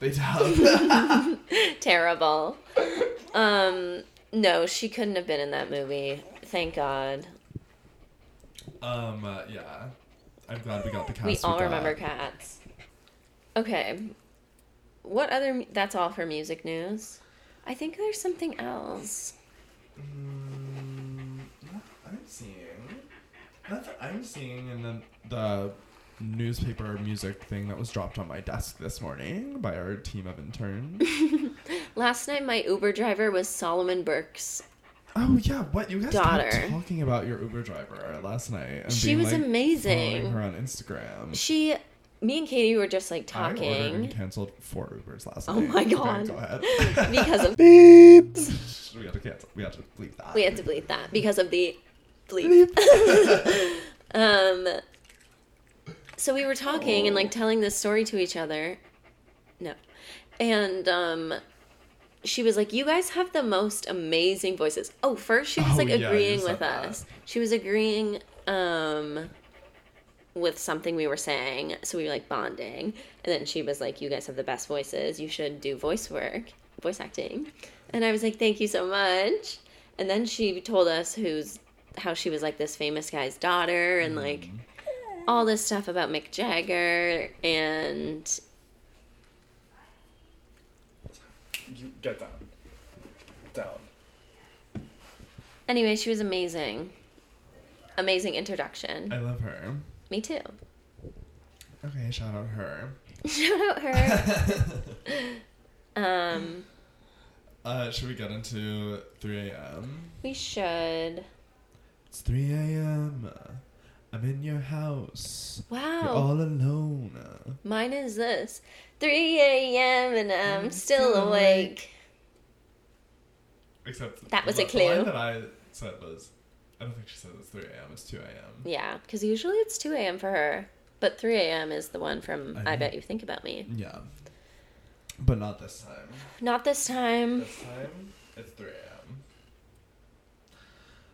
They 0.00 0.10
dub. 0.10 1.38
Terrible. 1.80 2.56
Um, 3.34 4.04
no, 4.32 4.66
she 4.66 4.88
couldn't 4.88 5.16
have 5.16 5.26
been 5.26 5.40
in 5.40 5.50
that 5.50 5.70
movie. 5.70 6.22
Thank 6.44 6.74
God. 6.76 7.26
um, 8.82 9.24
uh, 9.24 9.42
yeah. 9.50 9.88
I'm 10.48 10.60
glad 10.60 10.84
we 10.84 10.90
got 10.90 11.06
the 11.06 11.12
cast. 11.12 11.26
we 11.26 11.36
all 11.42 11.58
that. 11.58 11.64
remember 11.64 11.94
cats. 11.94 12.58
Okay. 13.56 13.98
What 15.02 15.30
other? 15.30 15.64
That's 15.72 15.94
all 15.94 16.10
for 16.10 16.26
music 16.26 16.64
news. 16.64 17.20
I 17.66 17.74
think 17.74 17.96
there's 17.96 18.20
something 18.20 18.58
else. 18.60 19.34
Mm, 19.98 21.40
I'm 22.06 22.18
seeing. 22.26 22.54
I'm 24.00 24.24
seeing 24.24 24.68
in 24.70 24.82
the, 24.82 25.00
the 25.28 25.72
newspaper 26.20 26.98
music 27.04 27.42
thing 27.44 27.68
that 27.68 27.76
was 27.78 27.90
dropped 27.90 28.18
on 28.18 28.26
my 28.26 28.40
desk 28.40 28.78
this 28.78 29.00
morning 29.02 29.60
by 29.60 29.76
our 29.76 29.96
team 29.96 30.26
of 30.26 30.38
interns. 30.38 31.02
Last 31.94 32.28
night, 32.28 32.46
my 32.46 32.62
Uber 32.62 32.92
driver 32.92 33.30
was 33.30 33.46
Solomon 33.46 34.02
Burke's. 34.04 34.62
oh 35.16 35.38
yeah, 35.42 35.64
what 35.72 35.90
you 35.90 36.00
guys 36.00 36.12
Daughter. 36.12 36.50
kept 36.50 36.70
talking 36.70 37.02
about 37.02 37.26
your 37.26 37.42
Uber 37.42 37.62
driver 37.62 38.18
last 38.22 38.50
night? 38.52 38.84
And 38.84 38.92
She 38.92 39.16
was 39.16 39.32
like, 39.32 39.42
amazing. 39.42 40.22
Following 40.22 40.32
her 40.32 40.40
on 40.42 40.54
Instagram. 40.54 41.34
She, 41.34 41.74
me 42.20 42.38
and 42.38 42.48
Katie 42.48 42.76
were 42.76 42.86
just 42.88 43.10
like 43.10 43.34
I 43.34 43.48
ordered 43.50 43.62
and 43.62 44.10
canceled 44.10 44.52
four 44.60 44.86
Ubers 45.06 45.26
last 45.26 45.48
night. 45.48 45.54
Oh 45.56 45.60
night. 45.60 45.68
my 45.68 45.80
Okay, 45.82 45.90
God. 45.94 46.26
go 46.28 46.34
ahead. 46.36 46.60
because 47.10 47.44
of 47.44 47.56
Beep. 47.56 48.36
we 48.98 49.04
had 49.04 49.12
to 49.14 49.20
We 49.20 49.30
had 49.30 49.40
to, 49.40 49.46
we 49.56 49.62
had 49.62 49.72
to 49.74 49.82
bleep 49.98 50.16
that. 50.16 50.34
We 50.34 50.42
had 50.42 50.56
to 50.56 50.62
bleep 50.62 50.86
that 50.88 51.12
because 51.12 51.38
of 51.38 51.50
the 51.50 51.76
bleep. 52.28 52.68
um, 54.14 54.66
so 56.16 56.34
we 56.34 56.44
were 56.44 56.54
talking 56.54 57.06
and 57.06 57.14
like 57.14 57.30
telling 57.30 57.60
this 57.60 57.76
story 57.76 58.04
to 58.04 58.18
each 58.18 58.36
other. 58.36 58.78
No. 59.60 59.74
And 60.40 60.88
um, 60.88 61.34
she 62.24 62.42
was 62.42 62.56
like, 62.56 62.72
You 62.72 62.84
guys 62.84 63.10
have 63.10 63.32
the 63.32 63.42
most 63.42 63.88
amazing 63.88 64.56
voices. 64.56 64.92
Oh, 65.02 65.14
first 65.16 65.52
she 65.52 65.60
was 65.60 65.72
Oh, 65.74 65.76
like 65.76 65.88
yeah, 65.88 66.08
agreeing 66.08 66.42
with 66.42 66.58
that. 66.58 66.86
us. 66.86 67.04
She 67.24 67.38
was 67.38 67.52
agreeing 67.52 68.20
um, 68.46 69.30
with 70.40 70.58
something 70.58 70.96
we 70.96 71.06
were 71.06 71.16
saying. 71.16 71.76
So 71.82 71.98
we 71.98 72.04
were 72.04 72.10
like 72.10 72.28
bonding. 72.28 72.92
And 73.24 73.34
then 73.34 73.44
she 73.44 73.62
was 73.62 73.80
like, 73.80 74.00
You 74.00 74.08
guys 74.08 74.26
have 74.26 74.36
the 74.36 74.44
best 74.44 74.68
voices. 74.68 75.20
You 75.20 75.28
should 75.28 75.60
do 75.60 75.76
voice 75.76 76.10
work, 76.10 76.44
voice 76.82 77.00
acting. 77.00 77.52
And 77.90 78.04
I 78.04 78.12
was 78.12 78.22
like, 78.22 78.38
Thank 78.38 78.60
you 78.60 78.68
so 78.68 78.86
much. 78.86 79.58
And 79.98 80.08
then 80.08 80.26
she 80.26 80.60
told 80.60 80.88
us 80.88 81.14
who's 81.14 81.58
how 81.96 82.14
she 82.14 82.30
was 82.30 82.42
like 82.42 82.58
this 82.58 82.76
famous 82.76 83.10
guy's 83.10 83.36
daughter 83.36 83.98
and 84.00 84.14
mm-hmm. 84.14 84.24
like 84.24 84.50
all 85.26 85.44
this 85.44 85.64
stuff 85.64 85.88
about 85.88 86.10
Mick 86.10 86.30
Jagger 86.30 87.30
and 87.42 88.40
You 91.74 91.92
get 92.00 92.18
down. 92.18 92.28
Down. 93.54 94.86
anyway, 95.68 95.96
she 95.96 96.10
was 96.10 96.20
amazing. 96.20 96.90
Amazing 97.98 98.34
introduction. 98.34 99.12
I 99.12 99.18
love 99.18 99.40
her. 99.40 99.74
Me 100.10 100.20
too. 100.20 100.40
Okay, 101.84 102.10
shout 102.10 102.34
out 102.34 102.46
her. 102.48 102.90
Shout 103.26 103.60
out 103.60 103.82
her. 103.82 104.64
um, 105.96 106.64
uh, 107.64 107.90
should 107.90 108.08
we 108.08 108.14
get 108.14 108.30
into 108.30 109.00
3 109.20 109.50
a.m.? 109.50 110.00
we 110.22 110.32
should. 110.34 111.24
It's 112.06 112.20
3 112.22 112.52
a.m. 112.52 113.28
I'm 114.12 114.24
in 114.24 114.42
your 114.42 114.60
house. 114.60 115.62
You're 115.70 115.80
Wow. 115.80 116.08
all 116.14 116.32
alone. 116.32 117.10
Mine 117.64 117.92
is 117.92 118.16
this. 118.16 118.62
3 119.00 119.40
a.m. 119.40 120.14
and 120.16 120.32
I'm 120.32 120.64
I'm 120.64 120.70
still 120.70 121.12
still 121.12 121.28
awake. 121.28 121.90
Except 123.86 124.28
That 124.30 124.46
was 124.46 124.56
the- 124.56 124.64
a 124.64 124.66
clue. 124.68 125.04
that 125.04 125.16
I 125.16 125.42
said 125.72 125.94
was, 126.00 126.30
I 126.80 126.84
don't 126.84 126.94
think 126.94 127.08
she 127.08 127.16
said 127.16 127.32
it's 127.38 127.48
3 127.48 127.62
a.m. 127.62 127.90
It's 127.92 128.04
2 128.04 128.18
a.m. 128.18 128.62
Yeah, 128.64 128.98
because 129.02 129.24
usually 129.24 129.56
it's 129.56 129.78
2 129.78 129.92
a.m. 129.92 130.18
for 130.18 130.30
her. 130.30 130.68
But 131.00 131.18
3 131.18 131.36
a.m. 131.36 131.72
is 131.72 131.88
the 131.88 131.98
one 131.98 132.20
from 132.20 132.58
I 132.66 132.72
I. 132.72 132.76
Bet 132.76 132.94
You 132.94 133.00
Think 133.00 133.22
About 133.22 133.44
Me. 133.44 133.66
Yeah. 133.74 133.98
But 135.18 135.38
not 135.38 135.58
this 135.58 135.82
time. 135.82 136.08
Not 136.40 136.64
this 136.64 136.86
time. 136.86 137.40
This 137.40 137.62
time, 137.62 138.12
it's 138.36 138.52
3 138.52 138.66
a.m. 138.66 139.22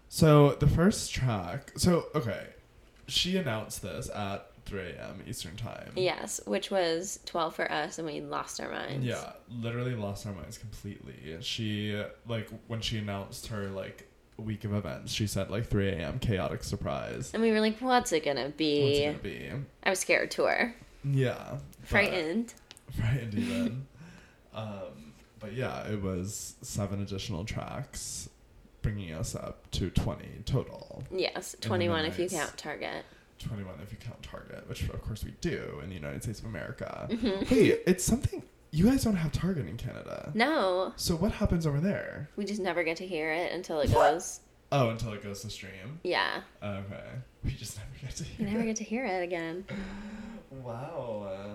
So 0.09 0.53
the 0.53 0.67
first 0.67 1.13
track. 1.13 1.73
So 1.77 2.07
okay, 2.15 2.49
she 3.09 3.37
announced 3.37 3.83
this 3.83 4.11
at 4.15 4.51
3 4.67 4.81
a.m. 4.81 5.23
Eastern 5.27 5.57
time. 5.57 5.93
Yes, 5.97 6.41
which 6.47 6.71
was 6.71 7.21
12 7.27 7.55
for 7.55 7.71
us, 7.71 7.99
and 7.99 8.07
we 8.07 8.21
lost 8.21 8.61
our 8.61 8.71
minds. 8.71 9.05
Yeah, 9.05 9.33
literally 9.51 9.95
lost 9.95 10.27
our 10.27 10.33
minds 10.33 10.59
completely. 10.59 11.39
She 11.41 12.03
like 12.29 12.49
when 12.69 12.81
she 12.81 12.99
announced 12.99 13.47
her 13.49 13.69
like 13.69 14.09
week 14.37 14.65
of 14.65 14.75
events, 14.75 15.13
she 15.13 15.27
said 15.27 15.51
like 15.51 15.67
3 15.69 15.89
a.m. 15.91 16.19
chaotic 16.19 16.65
surprise. 16.65 17.31
And 17.35 17.43
we 17.43 17.51
were 17.53 17.61
like, 17.61 17.79
what's 17.81 18.13
it 18.13 18.25
gonna 18.25 18.45
What's 18.45 18.57
be? 18.57 18.97
it 19.05 19.07
gonna 19.07 19.19
be? 19.23 19.51
I 19.85 19.91
was 19.91 20.01
scared 20.01 20.31
to 20.33 20.45
her. 20.45 20.75
Yeah, 21.05 21.59
Frightened. 21.85 22.55
frightened 22.99 23.35
even. 23.35 23.87
um, 24.55 25.13
but 25.39 25.53
yeah, 25.53 25.87
it 25.89 26.01
was 26.03 26.55
seven 26.63 27.03
additional 27.03 27.45
tracks, 27.45 28.29
bringing 28.83 29.13
us 29.13 29.35
up 29.35 29.71
to 29.73 29.91
20 29.91 30.27
total. 30.47 31.05
Yes, 31.11 31.55
21 31.61 32.07
if 32.07 32.19
you 32.19 32.29
count 32.29 32.57
Target. 32.57 33.05
21 33.41 33.75
if 33.83 33.93
you 33.93 33.99
count 33.99 34.23
Target, 34.23 34.67
which 34.69 34.83
of 34.89 35.03
course 35.03 35.23
we 35.25 35.33
do 35.43 35.81
in 35.83 35.91
the 35.91 35.95
United 35.95 36.23
States 36.23 36.39
of 36.41 36.47
America. 36.47 37.07
Mhm. 37.11 37.51
Wait, 37.51 37.81
it's 37.87 38.03
something 38.05 38.43
you 38.75 38.87
guys 38.87 39.05
don't 39.05 39.17
have 39.17 39.31
Target 39.33 39.67
in 39.69 39.77
Canada. 39.77 40.31
No, 40.35 40.93
So 40.97 41.15
what 41.17 41.33
happens 41.33 41.67
over 41.67 41.81
there? 41.81 42.29
we 42.37 42.45
just 42.45 42.61
never 42.61 42.83
get 42.83 42.97
to 42.99 43.07
hear 43.07 43.33
it 43.33 43.53
until 43.53 43.81
it 43.81 43.93
goes. 43.93 44.41
Oh, 44.73 44.91
until 44.91 45.13
it 45.13 45.23
goes 45.23 45.43
to 45.43 45.51
stream. 45.51 46.01
Yeah, 46.03 46.41
Okay, 46.63 47.05
we 47.45 47.51
just 47.53 47.77
never 47.79 47.91
get 48.01 48.17
to 48.17 48.25
you 48.25 48.31
hear. 48.39 48.47
never 48.49 48.63
it. 48.63 48.67
get 48.67 48.77
to 48.77 48.85
hear 48.85 49.05
it 49.07 49.23
again. 49.23 49.65
Wow, 50.63 51.27
uh, 51.29 51.55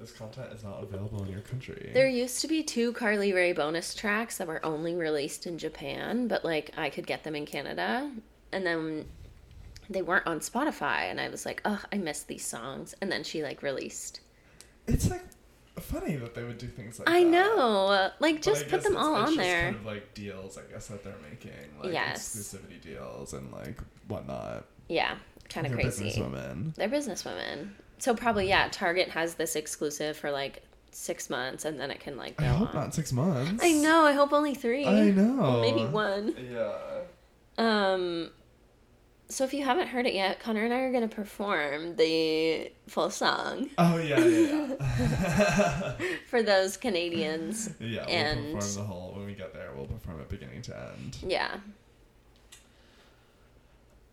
this 0.00 0.10
content 0.12 0.52
is 0.52 0.64
not 0.64 0.82
available 0.82 1.22
in 1.22 1.30
your 1.30 1.40
country. 1.42 1.90
There 1.94 2.08
used 2.08 2.40
to 2.40 2.48
be 2.48 2.62
two 2.62 2.92
Carly 2.92 3.32
Rae 3.32 3.52
bonus 3.52 3.94
tracks 3.94 4.38
that 4.38 4.48
were 4.48 4.64
only 4.66 4.94
released 4.94 5.46
in 5.46 5.58
Japan, 5.58 6.26
but 6.28 6.44
like 6.44 6.72
I 6.76 6.90
could 6.90 7.06
get 7.06 7.22
them 7.24 7.34
in 7.36 7.46
Canada. 7.46 8.10
And 8.52 8.66
then 8.66 9.06
they 9.88 10.02
weren't 10.02 10.26
on 10.26 10.40
Spotify, 10.40 11.02
and 11.10 11.20
I 11.20 11.28
was 11.28 11.46
like, 11.46 11.62
oh, 11.64 11.80
I 11.92 11.98
miss 11.98 12.24
these 12.24 12.44
songs. 12.44 12.94
And 13.00 13.10
then 13.12 13.22
she 13.22 13.42
like 13.44 13.62
released. 13.62 14.20
It's 14.88 15.08
like 15.10 15.24
funny 15.80 16.16
that 16.16 16.34
they 16.34 16.42
would 16.44 16.58
do 16.58 16.66
things 16.68 16.98
like 16.98 17.08
I 17.08 17.24
that. 17.24 17.30
know, 17.30 18.10
like 18.20 18.42
just 18.42 18.68
put 18.68 18.82
them 18.82 18.96
all 18.96 19.14
on 19.14 19.36
there. 19.36 19.64
Kind 19.64 19.76
of 19.76 19.86
like 19.86 20.14
deals, 20.14 20.58
I 20.58 20.62
guess, 20.72 20.86
that 20.88 21.04
they're 21.04 21.14
making, 21.30 21.50
like 21.82 21.92
Yes. 21.92 22.36
exclusivity 22.36 22.80
deals 22.80 23.32
and 23.34 23.50
like 23.52 23.78
whatnot. 24.08 24.66
Yeah, 24.88 25.16
kind 25.48 25.66
of 25.66 25.72
They're 25.72 25.82
crazy. 25.82 26.10
businesswomen. 26.10 26.74
They're 26.76 26.88
businesswomen. 26.88 27.70
So 27.98 28.14
probably 28.14 28.48
yeah, 28.48 28.68
Target 28.70 29.08
has 29.10 29.34
this 29.34 29.56
exclusive 29.56 30.16
for 30.16 30.30
like 30.30 30.62
six 30.92 31.28
months, 31.28 31.64
and 31.64 31.78
then 31.78 31.90
it 31.90 32.00
can 32.00 32.16
like 32.16 32.40
I 32.40 32.46
hope 32.46 32.70
on. 32.74 32.74
not 32.74 32.94
six 32.94 33.12
months. 33.12 33.62
I 33.64 33.72
know. 33.72 34.04
I 34.04 34.12
hope 34.12 34.32
only 34.32 34.54
three. 34.54 34.86
I 34.86 35.10
know. 35.10 35.60
Maybe 35.60 35.84
one. 35.84 36.34
Yeah. 36.52 36.72
Um. 37.58 38.30
So 39.28 39.44
if 39.44 39.52
you 39.52 39.64
haven't 39.64 39.88
heard 39.88 40.06
it 40.06 40.14
yet, 40.14 40.38
Connor 40.38 40.64
and 40.64 40.72
I 40.72 40.80
are 40.80 40.92
gonna 40.92 41.08
perform 41.08 41.96
the 41.96 42.70
full 42.86 43.10
song 43.10 43.68
Oh 43.76 43.98
yeah, 43.98 44.20
yeah, 44.20 44.74
yeah. 44.98 45.92
for 46.28 46.42
those 46.42 46.76
Canadians. 46.76 47.70
yeah, 47.80 48.06
we'll 48.06 48.54
perform 48.54 48.74
the 48.74 48.82
whole. 48.84 49.12
When 49.16 49.26
we 49.26 49.34
get 49.34 49.52
there, 49.52 49.70
we'll 49.74 49.86
perform 49.86 50.20
it 50.20 50.28
beginning 50.28 50.62
to 50.62 50.90
end. 50.92 51.18
Yeah. 51.26 51.56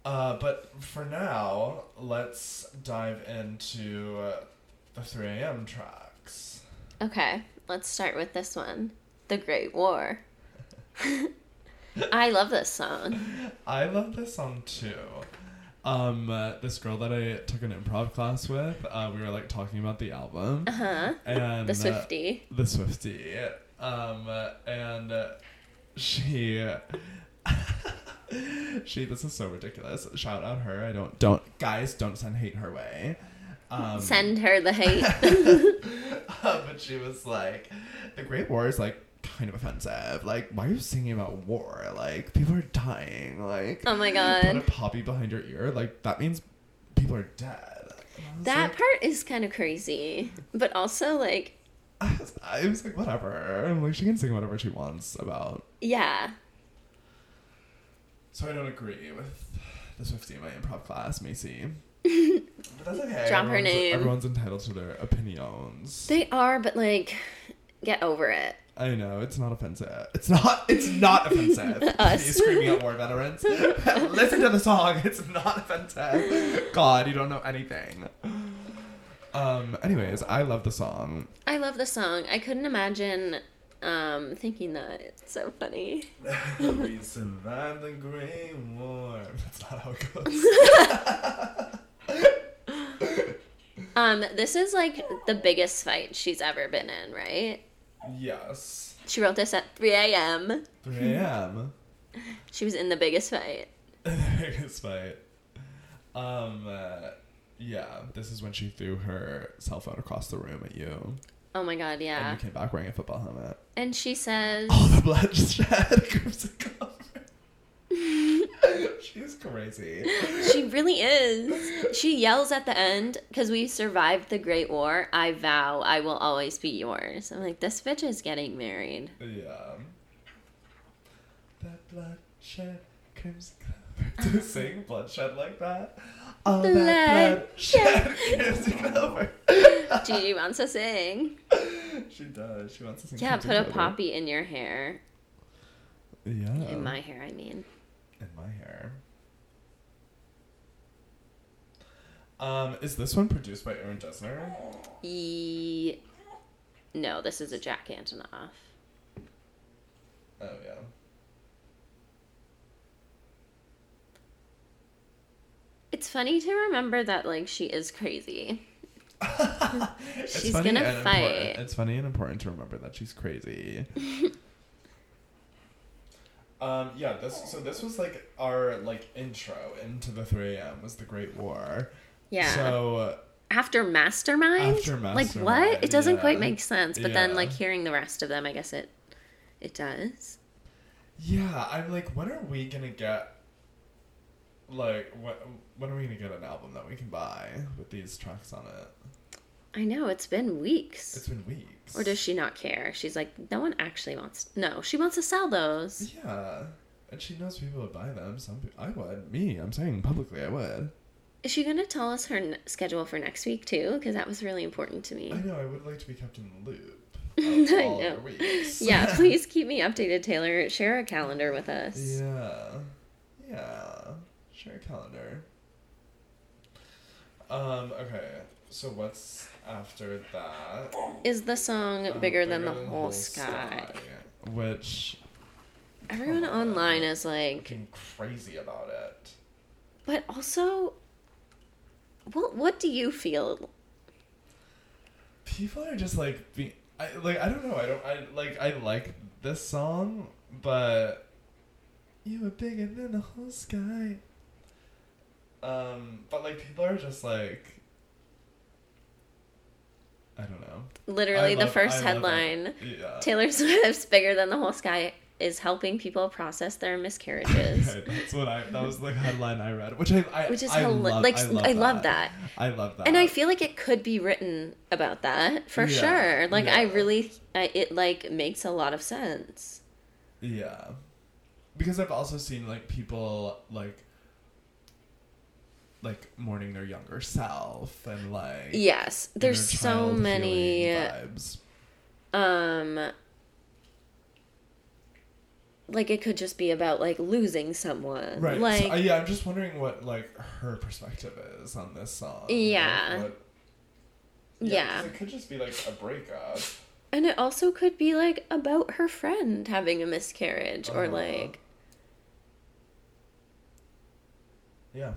Uh, 0.04 0.38
but 0.38 0.72
for 0.80 1.06
now, 1.06 1.84
let's 1.98 2.68
dive 2.84 3.24
into 3.28 4.20
uh, 4.20 4.44
the 4.96 5.02
3 5.02 5.28
a.m. 5.28 5.66
tracks. 5.66 6.62
Okay. 7.02 7.44
Let's 7.70 7.88
start 7.88 8.16
with 8.16 8.34
this 8.34 8.56
one, 8.56 8.92
"The 9.28 9.38
Great 9.38 9.74
War." 9.74 10.20
I 12.12 12.30
love 12.32 12.50
this 12.50 12.70
song. 12.70 13.20
I 13.68 13.86
love 13.86 14.16
this 14.16 14.36
song 14.36 14.64
too. 14.66 14.94
Um, 15.86 16.30
uh, 16.30 16.54
this 16.62 16.80
girl 16.80 16.98
that 16.98 17.12
I 17.12 17.38
took 17.46 17.62
an 17.62 17.74
improv 17.74 18.14
class 18.14 18.48
with, 18.48 18.86
uh, 18.90 19.12
we 19.14 19.22
were 19.22 19.30
like 19.30 19.50
talking 19.50 19.80
about 19.80 20.00
the 20.00 20.12
album 20.12 20.64
Uh 20.68 20.72
huh. 20.72 21.14
and 21.26 21.68
The 21.68 21.74
uh, 21.74 21.76
Swiftie. 21.76 22.42
the 22.52 22.64
Swiftie, 22.64 23.52
um, 23.80 24.26
uh, 24.30 24.52
and 24.66 25.12
uh, 25.12 25.28
she, 25.98 26.66
she. 28.86 29.06
This 29.06 29.24
is 29.24 29.34
so 29.34 29.48
ridiculous. 29.50 30.08
Shout 30.16 30.44
out 30.44 30.60
her. 30.62 30.86
I 30.86 30.92
don't 30.94 31.18
don't 31.20 31.42
guys 31.60 31.94
don't 31.94 32.18
send 32.18 32.38
hate 32.38 32.56
her 32.56 32.72
way. 32.74 33.18
Um, 33.70 34.00
Send 34.00 34.38
her 34.40 34.62
the 34.62 34.72
hate. 34.72 35.04
but 36.44 36.80
she 36.80 36.96
was 36.96 37.26
like, 37.26 37.70
the 38.16 38.22
Great 38.24 38.50
War 38.50 38.68
is 38.68 38.78
like 38.78 39.04
kind 39.24 39.50
of 39.50 39.56
offensive. 39.56 40.24
Like, 40.24 40.50
why 40.52 40.66
are 40.66 40.70
you 40.70 40.80
singing 40.80 41.14
about 41.14 41.46
war? 41.48 41.84
Like, 41.96 42.34
people 42.34 42.56
are 42.56 42.62
dying. 42.62 43.46
Like, 43.46 43.82
Oh 43.88 43.96
my 43.96 44.12
god, 44.12 44.42
put 44.44 44.56
a 44.58 44.62
poppy 44.62 45.02
behind 45.02 45.32
your 45.32 45.42
ear. 45.46 45.72
Like, 45.72 46.04
that 46.04 46.20
means 46.20 46.42
people 46.96 47.16
are 47.16 47.30
dead. 47.38 47.60
And 48.18 48.26
I 48.26 48.38
was 48.38 48.46
That 48.46 48.62
like- 48.70 48.78
part 48.78 48.98
is 49.02 49.24
kind 49.24 49.44
of 49.46 49.52
crazy, 49.52 50.32
but 50.54 50.76
also 50.76 51.18
like, 51.18 51.58
I 52.02 52.16
was, 52.20 52.34
I 52.44 52.68
was 52.68 52.84
like, 52.86 52.96
whatever. 52.98 53.66
I'm 53.66 53.82
like, 53.82 53.96
she 53.96 54.06
can 54.06 54.18
sing 54.18 54.34
whatever 54.34 54.58
she 54.60 54.70
wants 54.70 55.16
about. 55.20 55.64
yeah, 55.82 56.32
So 58.32 58.50
I 58.50 58.54
don't 58.54 58.68
agree 58.68 59.12
with 59.12 59.60
the 59.98 60.04
Swiftie 60.04 60.36
in 60.36 60.42
my 60.42 60.50
improv 60.50 60.84
class, 60.86 61.22
Macy. 61.22 61.66
but 62.04 62.86
that's 62.86 63.00
okay. 63.00 63.26
Drop 63.30 63.46
her 63.48 63.62
name. 63.62 63.94
Everyone's 63.94 64.26
entitled 64.26 64.60
to 64.62 64.74
their 64.74 64.92
opinions. 64.96 66.08
they 66.08 66.28
are, 66.30 66.60
but 66.60 66.76
like, 66.76 67.16
get 67.84 68.02
over 68.04 68.30
it. 68.30 68.56
I 68.76 68.96
know 68.96 69.22
it's 69.22 69.38
not 69.38 69.52
offensive. 69.52 70.08
It's 70.16 70.30
not. 70.30 70.66
It's 70.68 70.88
not 70.88 71.32
offensive. 71.32 71.84
Us. 72.00 72.26
You 72.26 72.34
screaming 72.34 72.70
at 72.70 72.82
war 72.82 72.94
veterans. 72.94 73.44
Listen 74.12 74.42
to 74.42 74.50
the 74.50 74.60
song. 74.60 75.02
It's 75.04 75.28
not 75.28 75.58
offensive. 75.58 76.74
God, 76.74 77.08
you 77.08 77.14
don't 77.14 77.30
know 77.30 77.42
anything. 77.42 78.10
Um. 79.34 79.78
Anyways, 79.84 80.24
I 80.24 80.42
love 80.42 80.64
the 80.64 80.72
song. 80.72 81.28
I 81.46 81.58
love 81.58 81.78
the 81.78 81.86
song. 81.86 82.24
I 82.32 82.40
couldn't 82.40 82.66
imagine 82.66 83.38
um, 83.84 84.36
thinking 84.36 84.74
that. 84.74 85.02
It's 85.02 85.32
so 85.32 85.54
funny. 85.60 86.06
we 86.60 86.98
survived 87.00 87.82
the 87.82 87.92
Great 87.92 88.56
War. 88.78 89.22
That's 89.44 89.62
not 89.62 89.80
how 89.82 89.92
it 89.92 90.14
goes. 90.14 90.46
Um, 93.96 94.22
this 94.36 94.56
is 94.56 94.74
like 94.74 95.06
the 95.28 95.36
biggest 95.36 95.84
fight 95.84 96.16
she's 96.16 96.42
ever 96.42 96.68
been 96.68 96.90
in, 96.90 97.14
right? 97.14 97.62
Yes. 98.18 98.96
She 99.08 99.22
wrote 99.22 99.36
this 99.36 99.54
at 99.54 99.76
3 99.76 99.92
a.m. 99.92 100.64
3 100.84 100.96
a.m. 100.96 101.74
She 102.52 102.64
was 102.64 102.76
in 102.76 102.90
the 102.90 102.96
biggest 102.96 103.32
fight. 103.32 103.70
the 104.04 104.16
biggest 104.40 104.84
fight. 104.84 105.18
Um, 106.14 106.68
uh, 106.68 107.10
yeah, 107.58 108.02
this 108.14 108.32
is 108.32 108.44
when 108.44 108.52
she 108.52 108.70
threw 108.70 108.98
her 108.98 109.54
cell 109.58 109.80
phone 109.80 109.96
across 109.98 110.28
the 110.28 110.38
room 110.38 110.62
at 110.64 110.76
you. 110.76 111.16
Oh 111.56 111.64
my 111.64 111.76
god, 111.76 112.02
yeah. 112.02 112.30
And 112.30 112.40
you 112.40 112.44
came 112.44 112.54
back 112.54 112.74
wearing 112.74 112.88
a 112.90 112.92
football 112.92 113.20
helmet. 113.20 113.58
And 113.76 113.96
she 113.96 114.14
says, 114.16 114.70
All 114.72 114.88
the 114.88 115.02
bloodshed 115.02 116.10
crimson 116.10 116.52
color. 116.60 116.93
She's 119.02 119.36
crazy. 119.36 120.06
she 120.52 120.66
really 120.66 121.02
is. 121.02 121.98
She 121.98 122.18
yells 122.18 122.52
at 122.52 122.66
the 122.66 122.78
end 122.78 123.18
because 123.30 123.52
we 123.52 123.68
survived 123.68 124.30
the 124.30 124.38
Great 124.38 124.70
War. 124.70 125.10
I 125.14 125.34
vow 125.34 125.82
I 125.82 126.00
will 126.00 126.18
always 126.18 126.58
be 126.58 126.70
yours. 126.70 127.32
I'm 127.32 127.42
like, 127.42 127.60
this 127.60 127.82
bitch 127.82 128.04
is 128.04 128.22
getting 128.22 128.58
married. 128.58 129.12
Yeah. 129.20 129.74
That 131.62 131.90
bloodshed 131.92 132.80
color. 133.16 133.34
To 134.22 134.42
sing 134.42 134.84
bloodshed 134.88 135.36
like 135.38 135.60
that. 135.60 135.98
All 136.46 136.62
that 136.64 137.48
bloodshed 137.56 138.16
crimson 138.18 138.74
color. 138.92 139.32
Gigi 140.06 140.34
wants 140.34 140.58
to 140.58 140.68
sing. 140.68 141.38
She 142.10 142.26
does. 142.26 142.74
She 142.74 142.84
wants 142.84 143.04
to 143.04 143.08
sing. 143.10 143.20
Yeah, 143.20 143.38
put 143.38 143.56
a 143.56 143.64
poppy 143.64 144.14
in 144.14 144.28
your 144.28 144.44
hair. 144.44 145.02
Yeah. 146.26 146.70
In 146.70 146.84
my 146.84 147.00
hair, 147.02 147.22
I 147.22 147.32
mean. 147.32 147.64
In 148.30 148.36
my 148.36 148.52
hair. 148.52 148.94
Um, 152.40 152.78
is 152.82 152.96
this 152.96 153.16
one 153.16 153.30
produced 153.30 153.64
by 153.64 153.74
Aaron 153.74 153.98
Dessner? 153.98 154.54
E- 155.02 155.98
no, 156.94 157.22
this 157.22 157.40
is 157.42 157.54
a 157.54 157.60
Jack 157.60 157.88
Antonoff. 157.88 158.50
Oh 160.42 160.50
yeah. 160.66 160.74
It's 165.92 166.10
funny 166.10 166.42
to 166.42 166.52
remember 166.54 167.04
that 167.04 167.26
like 167.26 167.48
she 167.48 167.66
is 167.66 167.92
crazy. 167.92 168.62
She's 170.28 170.52
gonna 170.52 171.02
fight. 171.02 171.56
It's 171.58 171.74
funny 171.74 171.98
and 171.98 172.06
important 172.06 172.42
to 172.42 172.52
remember 172.52 172.78
that 172.80 172.94
she's 172.96 173.14
crazy. 173.14 173.86
um, 176.64 176.92
yeah, 176.96 177.14
this 177.18 177.52
so 177.52 177.60
this 177.60 177.84
was 177.84 178.00
like 178.00 178.32
our 178.40 178.78
like 178.78 179.08
intro 179.16 179.56
into 179.84 180.12
the 180.12 180.24
3 180.26 180.56
a.m. 180.56 180.82
was 180.82 180.96
the 180.96 181.06
Great 181.06 181.36
War. 181.36 181.92
Yeah. 182.30 182.54
So 182.56 183.18
after 183.52 183.84
Mastermind? 183.84 184.78
After 184.78 184.98
Mastermind. 184.98 185.16
like 185.16 185.36
what? 185.36 185.84
It 185.84 185.92
doesn't 185.92 186.18
quite 186.20 186.40
make 186.40 186.60
sense. 186.60 186.98
But 186.98 187.14
then 187.14 187.36
like 187.36 187.52
hearing 187.52 187.84
the 187.84 187.92
rest 187.92 188.24
of 188.24 188.30
them, 188.30 188.46
I 188.46 188.54
guess 188.54 188.74
it 188.74 188.90
it 189.62 189.74
does. 189.74 190.40
yeah, 191.20 191.68
I'm 191.72 191.92
like, 191.92 192.10
when 192.16 192.32
are 192.32 192.42
we 192.50 192.66
gonna 192.66 192.90
get? 192.90 193.36
Like, 194.70 195.14
what? 195.22 195.46
When 195.78 195.92
are 195.92 195.96
we 195.96 196.04
gonna 196.04 196.16
get 196.16 196.32
an 196.32 196.44
album 196.44 196.74
that 196.74 196.88
we 196.90 196.96
can 196.96 197.10
buy 197.10 197.50
with 197.78 197.90
these 197.90 198.18
tracks 198.18 198.54
on 198.54 198.66
it? 198.66 198.88
I 199.76 199.84
know 199.86 200.08
it's 200.08 200.28
been 200.28 200.60
weeks. 200.60 201.18
It's 201.18 201.28
been 201.28 201.44
weeks. 201.48 201.98
or 201.98 202.04
does 202.04 202.20
she 202.20 202.34
not 202.34 202.56
care? 202.56 202.92
She's 202.94 203.16
like, 203.16 203.34
no 203.52 203.60
one 203.60 203.76
actually 203.80 204.16
wants. 204.16 204.50
No, 204.56 204.82
she 204.82 204.98
wants 204.98 205.16
to 205.16 205.22
sell 205.24 205.50
those. 205.50 206.14
Yeah, 206.24 206.64
and 207.12 207.22
she 207.22 207.36
knows 207.38 207.58
people 207.60 207.82
would 207.82 207.94
buy 207.94 208.10
them. 208.10 208.38
Some 208.40 208.58
people, 208.58 208.84
I 208.84 208.90
would. 208.90 209.32
Me, 209.32 209.58
I'm 209.58 209.72
saying 209.72 210.02
publicly, 210.04 210.44
I 210.44 210.50
would. 210.50 210.92
Is 211.42 211.52
she 211.52 211.64
gonna 211.64 211.86
tell 211.86 212.10
us 212.12 212.26
her 212.28 212.38
n- 212.38 212.58
schedule 212.68 213.04
for 213.04 213.20
next 213.20 213.46
week 213.46 213.66
too? 213.66 213.92
Because 213.94 214.16
that 214.16 214.28
was 214.28 214.42
really 214.44 214.64
important 214.64 215.04
to 215.06 215.16
me. 215.16 215.32
I 215.34 215.38
know. 215.42 215.56
I 215.56 215.66
would 215.66 215.86
like 215.86 216.00
to 216.00 216.08
be 216.08 216.14
kept 216.14 216.38
in 216.38 216.50
the 216.64 216.70
loop. 216.72 217.00
I 217.40 217.84
all 217.86 218.00
know. 218.00 218.02
your 218.02 218.20
weeks. 218.22 218.82
yeah, 218.82 219.08
please 219.16 219.46
keep 219.48 219.66
me 219.68 219.82
updated, 219.82 220.22
Taylor. 220.22 220.70
Share 220.70 221.00
a 221.00 221.04
calendar 221.04 221.52
with 221.52 221.68
us. 221.68 222.20
yeah. 222.22 222.70
Yeah. 223.50 224.02
Share 224.54 224.76
a 224.76 224.80
calendar. 224.88 225.44
Um. 227.50 227.92
Okay. 228.00 228.30
So 228.70 228.90
what's 228.90 229.50
after 229.68 230.20
that? 230.32 230.94
Is 231.24 231.44
the 231.44 231.56
song 231.56 232.08
Um, 232.08 232.20
bigger, 232.20 232.46
than 232.46 232.66
the 232.66 232.74
whole 232.74 233.12
sky? 233.12 233.88
Which 234.52 235.18
Everyone 236.10 236.44
on. 236.44 236.70
online 236.70 237.04
is 237.04 237.24
like, 237.26 237.72
crazy 238.18 238.58
about 238.58 238.90
it. 238.90 239.32
but 240.06 240.24
also, 240.30 240.94
what 242.34 242.56
what 242.56 242.80
do 242.80 242.90
you 242.90 243.12
feel? 243.12 243.70
People 245.46 245.84
are 245.86 245.96
just 245.96 246.18
like 246.18 246.54
being. 246.56 246.74
I 247.00 247.16
like. 247.18 247.40
I 247.40 247.48
don't 247.50 247.66
know. 247.66 247.76
I 247.76 247.86
don't. 247.86 248.06
I 248.06 248.26
like. 248.36 248.60
I 248.60 248.74
like 248.80 249.14
this 249.42 249.66
song, 249.68 250.28
but 250.62 251.28
you 252.26 252.42
were 252.42 252.50
bigger 252.50 252.86
than 252.86 253.12
the 253.14 253.20
whole 253.20 253.50
sky. 253.50 254.18
Um, 255.62 256.20
but 256.30 256.44
like 256.44 256.60
people 256.60 256.84
are 256.86 256.98
just 256.98 257.24
like. 257.24 257.73
I 260.38 260.44
don't 260.44 260.62
know. 260.62 260.84
Literally, 261.08 261.52
I 261.52 261.56
the 261.56 261.62
love- 261.66 261.74
first 261.74 262.00
I 262.04 262.08
headline: 262.14 262.74
Yeah. 262.82 263.20
Taylor 263.20 263.52
Swift's 263.52 264.06
"Bigger 264.06 264.36
Than 264.36 264.50
the 264.50 264.58
Whole 264.58 264.74
Sky" 264.74 265.14
is 265.40 265.60
helping 265.60 265.98
people 266.00 266.30
process 266.30 266.76
their 266.78 266.98
miscarriages. 266.98 267.94
That's 268.08 268.34
what 268.34 268.48
I. 268.48 268.64
That 268.72 268.84
was 268.84 269.00
the 269.00 269.12
headline 269.14 269.60
I 269.60 269.74
read, 269.74 270.00
which 270.00 270.12
I. 270.12 270.24
I 270.34 270.50
Which 270.50 270.64
is 270.64 270.72
I 270.72 270.84
hila- 270.84 271.02
love, 271.02 271.24
like 271.24 271.38
I 271.38 271.44
love, 271.46 271.66
I 271.66 271.72
love 271.74 272.04
that. 272.04 272.32
I 272.58 272.70
love 272.70 272.98
that. 272.98 273.08
And 273.08 273.18
I 273.18 273.28
feel 273.28 273.48
like 273.48 273.62
it 273.62 273.76
could 273.76 274.02
be 274.04 274.20
written 274.20 274.76
about 274.92 275.22
that 275.24 275.70
for 275.70 275.86
Yeah, 275.86 276.00
sure. 276.00 276.48
Like 276.48 276.68
I 276.68 276.84
really, 276.84 277.32
I, 277.54 277.70
it 277.74 277.92
like 277.92 278.32
makes 278.32 278.64
a 278.64 278.72
lot 278.72 278.94
of 278.94 279.02
sense. 279.02 279.82
Yeah. 280.40 280.90
Because 281.76 282.00
I've 282.00 282.12
also 282.12 282.38
seen 282.38 282.68
like 282.68 282.88
people 282.88 283.60
like 283.72 284.06
like 286.04 286.28
mourning 286.38 286.74
their 286.74 286.84
younger 286.86 287.22
self 287.22 288.06
and 288.06 288.32
like 288.32 288.70
Yes, 288.74 289.30
there's 289.36 289.68
so 289.80 290.12
many. 290.12 290.84
vibes. 290.86 291.58
Um, 292.34 293.12
like 295.88 296.10
it 296.10 296.22
could 296.22 296.38
just 296.38 296.58
be 296.58 296.72
about 296.72 297.00
like 297.00 297.20
losing 297.20 297.74
someone. 297.74 298.40
Right. 298.42 298.60
Like 298.60 298.84
so, 298.84 298.92
uh, 298.92 298.96
yeah, 298.96 299.16
I'm 299.18 299.26
just 299.26 299.46
wondering 299.46 299.80
what 299.80 300.04
like 300.06 300.36
her 300.38 300.76
perspective 300.78 301.34
is 301.64 301.76
on 301.76 301.94
this 301.94 302.12
song. 302.12 302.42
Like, 302.44 302.50
Yeah. 302.52 303.22
what- 303.24 303.40
Yeah. 304.60 304.98
'cause 304.98 305.06
It 305.06 305.14
could 305.16 305.30
just 305.30 305.50
be 305.50 305.58
like 305.58 305.74
a 305.88 305.92
breakup. 305.92 306.60
And 307.12 307.26
it 307.26 307.38
also 307.38 307.72
could 307.72 307.98
be 307.98 308.16
like 308.16 308.46
about 308.50 308.92
her 308.96 309.08
friend 309.08 309.68
having 309.68 310.02
a 310.02 310.06
miscarriage 310.08 310.90
or 310.90 311.04
Uh-huh. 311.06 311.14
like 311.14 311.60
Yeah. 314.94 315.14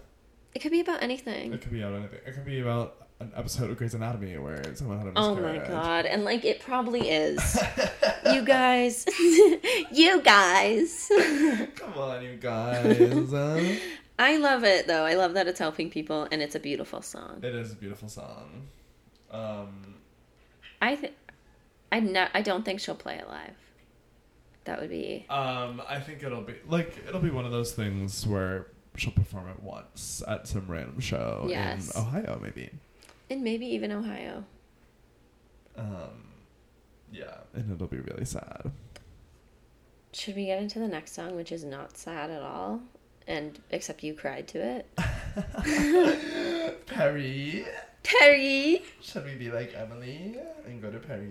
It 0.57 0.63
could 0.63 0.73
be 0.73 0.81
about 0.81 1.03
anything. 1.03 1.53
It 1.53 1.61
could 1.61 1.71
be 1.71 1.83
about 1.83 1.99
anything. 1.99 2.19
It 2.27 2.33
could 2.33 2.47
be 2.47 2.61
about 2.61 3.09
an 3.21 3.31
episode 3.37 3.69
of 3.71 3.77
Grey's 3.77 3.93
Anatomy 3.93 4.39
where 4.39 4.75
someone 4.75 4.97
had 4.97 5.09
a 5.09 5.13
Oh 5.15 5.35
my 5.35 5.59
god. 5.59 6.07
And 6.07 6.25
like 6.25 6.47
it 6.47 6.61
probably 6.61 7.11
is. 7.11 7.63
you 8.33 8.41
guys. 8.41 9.05
you 9.93 10.23
guys. 10.23 11.11
Come 11.77 11.93
on, 11.99 12.25
you 12.25 12.37
guys. 12.37 13.35
Uh, 13.35 13.77
I 14.19 14.39
love 14.39 14.65
it 14.65 14.87
though. 14.87 15.05
I 15.05 15.13
love 15.13 15.35
that 15.35 15.47
it's 15.47 15.59
helping 15.59 15.91
people 15.91 16.27
and 16.33 16.41
it's 16.41 16.55
a 16.55 16.61
beautiful 16.61 17.03
song. 17.03 17.41
it 17.43 17.55
is 17.55 17.73
a 17.73 17.77
beautiful 17.77 18.09
song. 18.09 18.69
Um, 19.31 19.97
I 20.81 20.97
think 20.97 21.13
I 21.93 22.29
I 22.33 22.41
don't 22.41 22.65
think 22.65 22.81
she'll 22.81 22.95
play 22.95 23.17
it 23.17 23.29
live. 23.29 23.57
That 24.65 24.81
would 24.81 24.89
be 24.89 25.27
Um, 25.29 25.83
I 25.87 26.01
think 26.01 26.23
it'll 26.23 26.41
be 26.41 26.55
like 26.67 26.97
it'll 27.07 27.21
be 27.21 27.29
one 27.29 27.45
of 27.45 27.53
those 27.53 27.73
things 27.73 28.27
where 28.27 28.69
she'll 28.99 29.13
perform 29.13 29.49
it 29.49 29.63
once 29.63 30.23
at 30.27 30.47
some 30.49 30.67
random 30.69 31.01
show 31.01 31.47
Yes. 31.49 31.95
in 31.95 32.01
Ohio, 32.01 32.39
maybe. 32.43 32.71
and 33.31 33.43
maybe 33.43 33.67
even 33.67 33.93
Ohio. 33.93 34.45
Um, 35.77 36.31
yeah, 37.13 37.39
and 37.55 37.71
it'll 37.73 37.87
be 37.87 37.99
really 37.99 38.25
sad. 38.25 38.71
Should 40.13 40.37
we 40.37 40.47
get 40.47 40.63
into 40.63 40.79
the 40.79 40.89
next 40.89 41.13
song, 41.15 41.37
which 41.37 41.53
is 41.53 41.65
not 41.65 41.97
sad 41.99 42.31
at 42.31 42.41
all? 42.43 42.81
And 43.27 43.59
except 43.71 44.03
you 44.03 44.15
cried 44.15 44.49
to 44.49 44.59
it. 44.59 44.89
Paris, 46.87 47.67
Paris! 48.03 48.79
should 49.03 49.25
we 49.25 49.35
be 49.35 49.51
like 49.51 49.75
Emily 49.77 50.37
and 50.67 50.81
go 50.81 50.91
to 50.91 50.99
Paris? 50.99 51.29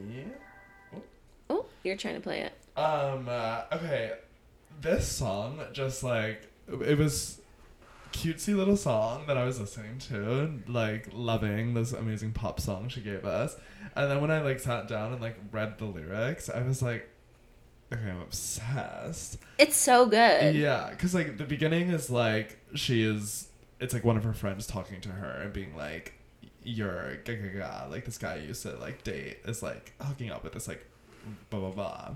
Oh, 1.49 1.65
you're 1.83 1.95
trying 1.97 2.15
to 2.15 2.21
play 2.21 2.41
it. 2.41 2.53
Um, 2.77 3.27
uh, 3.29 3.61
okay, 3.71 4.11
this 4.81 5.07
song 5.07 5.59
just 5.73 6.03
like 6.03 6.47
it 6.67 6.97
was 6.97 7.39
cutesy 8.15 8.55
little 8.55 8.77
song 8.77 9.25
that 9.27 9.37
I 9.37 9.43
was 9.43 9.59
listening 9.59 9.99
to, 10.09 10.59
like 10.67 11.09
loving 11.11 11.73
this 11.73 11.91
amazing 11.91 12.31
pop 12.31 12.59
song 12.59 12.87
she 12.87 13.01
gave 13.01 13.25
us. 13.25 13.55
And 13.95 14.09
then 14.09 14.21
when 14.21 14.31
I 14.31 14.41
like 14.41 14.59
sat 14.59 14.87
down 14.87 15.13
and 15.13 15.21
like 15.21 15.37
read 15.51 15.77
the 15.77 15.85
lyrics, 15.85 16.49
I 16.49 16.61
was 16.63 16.81
like, 16.81 17.09
okay, 17.91 18.09
I'm 18.09 18.21
obsessed. 18.21 19.37
It's 19.57 19.75
so 19.75 20.05
good. 20.05 20.55
Yeah, 20.55 20.89
because 20.89 21.13
like 21.13 21.37
the 21.37 21.45
beginning 21.45 21.89
is 21.89 22.09
like 22.09 22.57
she 22.73 23.03
is. 23.03 23.49
It's 23.79 23.93
like 23.93 24.05
one 24.05 24.17
of 24.17 24.23
her 24.23 24.33
friends 24.33 24.65
talking 24.65 25.01
to 25.01 25.09
her 25.09 25.41
and 25.43 25.53
being 25.53 25.75
like, 25.75 26.13
"You're 26.63 27.17
ga 27.25 27.35
ga 27.35 27.59
ga." 27.59 27.87
Like 27.89 28.05
this 28.05 28.17
guy 28.17 28.37
used 28.37 28.63
to 28.63 28.75
like 28.77 29.03
date 29.03 29.39
is 29.45 29.61
like 29.61 29.93
hooking 30.01 30.31
up 30.31 30.43
with 30.43 30.53
this 30.53 30.67
like 30.67 30.85
blah 31.49 31.59
blah 31.59 31.71
blah, 31.71 32.15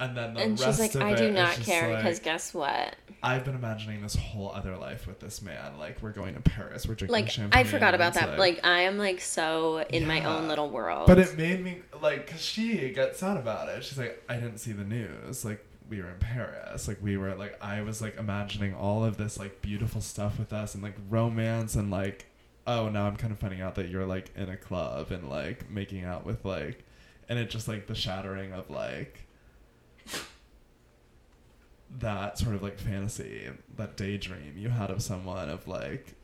And 0.00 0.16
then 0.16 0.32
the 0.32 0.40
and 0.40 0.58
she's 0.58 0.80
like, 0.80 0.94
of 0.94 1.02
I 1.02 1.14
do 1.14 1.30
not 1.30 1.52
care 1.56 1.94
because 1.94 2.16
like, 2.16 2.24
guess 2.24 2.54
what? 2.54 2.96
I've 3.22 3.44
been 3.44 3.54
imagining 3.54 4.00
this 4.00 4.16
whole 4.16 4.50
other 4.50 4.74
life 4.78 5.06
with 5.06 5.20
this 5.20 5.42
man. 5.42 5.76
Like 5.78 6.02
we're 6.02 6.12
going 6.12 6.34
to 6.34 6.40
Paris, 6.40 6.88
we're 6.88 6.94
drinking 6.94 7.12
Like 7.12 7.30
champagne. 7.30 7.60
I 7.60 7.64
forgot 7.68 7.94
about 7.94 8.14
that. 8.14 8.38
Like, 8.38 8.64
I 8.64 8.80
am 8.82 8.96
like 8.96 9.20
so 9.20 9.84
in 9.90 10.06
my 10.06 10.24
own 10.24 10.48
little 10.48 10.70
world. 10.70 11.06
But 11.06 11.18
it 11.18 11.36
made 11.36 11.62
me 11.62 11.82
like, 12.00 12.28
cause 12.28 12.40
she 12.40 12.88
gets 12.90 13.18
sad 13.18 13.36
about 13.36 13.68
it. 13.68 13.84
She's 13.84 13.98
like, 13.98 14.24
I 14.26 14.36
didn't 14.36 14.56
see 14.58 14.72
the 14.72 14.84
news. 14.84 15.44
Like 15.44 15.62
we 15.90 16.00
were 16.00 16.08
in 16.08 16.18
Paris. 16.18 16.88
Like 16.88 17.02
we 17.02 17.18
were 17.18 17.34
like, 17.34 17.62
I 17.62 17.82
was 17.82 18.00
like 18.00 18.16
imagining 18.16 18.74
all 18.74 19.04
of 19.04 19.18
this 19.18 19.38
like 19.38 19.60
beautiful 19.60 20.00
stuff 20.00 20.38
with 20.38 20.54
us 20.54 20.74
and 20.74 20.82
like 20.82 20.96
romance 21.10 21.74
and 21.74 21.90
like, 21.90 22.24
oh, 22.66 22.88
now 22.88 23.06
I'm 23.06 23.16
kind 23.16 23.34
of 23.34 23.38
finding 23.38 23.60
out 23.60 23.74
that 23.74 23.88
you're 23.90 24.06
like 24.06 24.30
in 24.34 24.48
a 24.48 24.56
club 24.56 25.10
and 25.10 25.28
like 25.28 25.70
making 25.70 26.04
out 26.04 26.24
with 26.24 26.42
like, 26.42 26.84
and 27.28 27.38
it 27.38 27.50
just 27.50 27.68
like 27.68 27.86
the 27.86 27.94
shattering 27.94 28.54
of 28.54 28.70
like 28.70 29.26
that 31.98 32.38
sort 32.38 32.54
of 32.54 32.62
like 32.62 32.78
fantasy, 32.78 33.48
that 33.76 33.96
daydream 33.96 34.54
you 34.56 34.68
had 34.68 34.90
of 34.90 35.02
someone 35.02 35.48
of 35.50 35.66
like. 35.68 36.14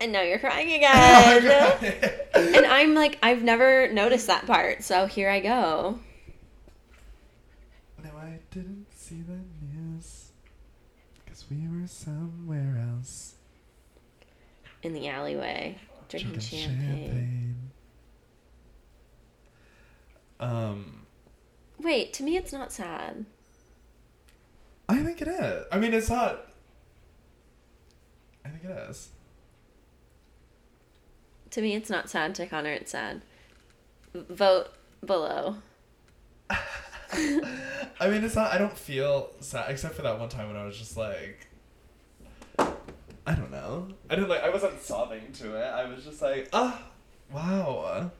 and 0.00 0.12
now 0.12 0.22
you're 0.22 0.38
crying 0.38 0.72
again. 0.74 1.94
and 2.34 2.66
I'm 2.66 2.94
like, 2.94 3.18
I've 3.22 3.42
never 3.42 3.88
noticed 3.92 4.26
that 4.26 4.46
part, 4.46 4.82
so 4.82 5.06
here 5.06 5.30
I 5.30 5.40
go. 5.40 5.98
No, 8.02 8.10
I 8.18 8.40
didn't 8.50 8.86
see 8.96 9.22
the 9.22 9.38
news. 9.74 10.32
Because 11.24 11.44
we 11.48 11.68
were 11.68 11.86
somewhere 11.86 12.84
else. 12.96 13.34
In 14.82 14.92
the 14.92 15.06
alleyway, 15.08 15.78
drinking, 16.08 16.32
drinking 16.32 16.58
champagne. 16.58 17.70
Um, 20.40 21.06
Wait, 21.78 22.12
to 22.14 22.24
me 22.24 22.36
it's 22.36 22.52
not 22.52 22.72
sad. 22.72 23.24
I 24.92 25.02
think 25.02 25.22
it 25.22 25.28
is. 25.28 25.64
I 25.72 25.78
mean, 25.78 25.94
it's 25.94 26.10
not. 26.10 26.46
I 28.44 28.48
think 28.50 28.64
it 28.64 28.90
is. 28.90 29.08
To 31.52 31.62
me 31.62 31.74
it's 31.74 31.90
not 31.90 32.10
sad. 32.10 32.34
To 32.36 32.46
Connor 32.46 32.72
it's 32.72 32.92
sad. 32.92 33.22
Vote 34.14 34.68
below. 35.04 35.56
I 36.50 38.08
mean, 38.08 38.24
it's 38.24 38.34
not. 38.34 38.52
I 38.52 38.58
don't 38.58 38.76
feel 38.76 39.30
sad 39.40 39.70
except 39.70 39.94
for 39.94 40.02
that 40.02 40.18
one 40.18 40.28
time 40.28 40.48
when 40.48 40.56
I 40.56 40.64
was 40.64 40.78
just 40.78 40.96
like. 40.96 41.48
I 42.58 43.34
don't 43.34 43.50
know. 43.50 43.88
I 44.10 44.14
didn't 44.14 44.28
like. 44.28 44.42
I 44.42 44.50
wasn't 44.50 44.80
sobbing 44.82 45.32
to 45.34 45.56
it. 45.56 45.64
I 45.64 45.84
was 45.88 46.04
just 46.04 46.20
like, 46.20 46.48
ah, 46.52 46.82
wow. 47.32 48.10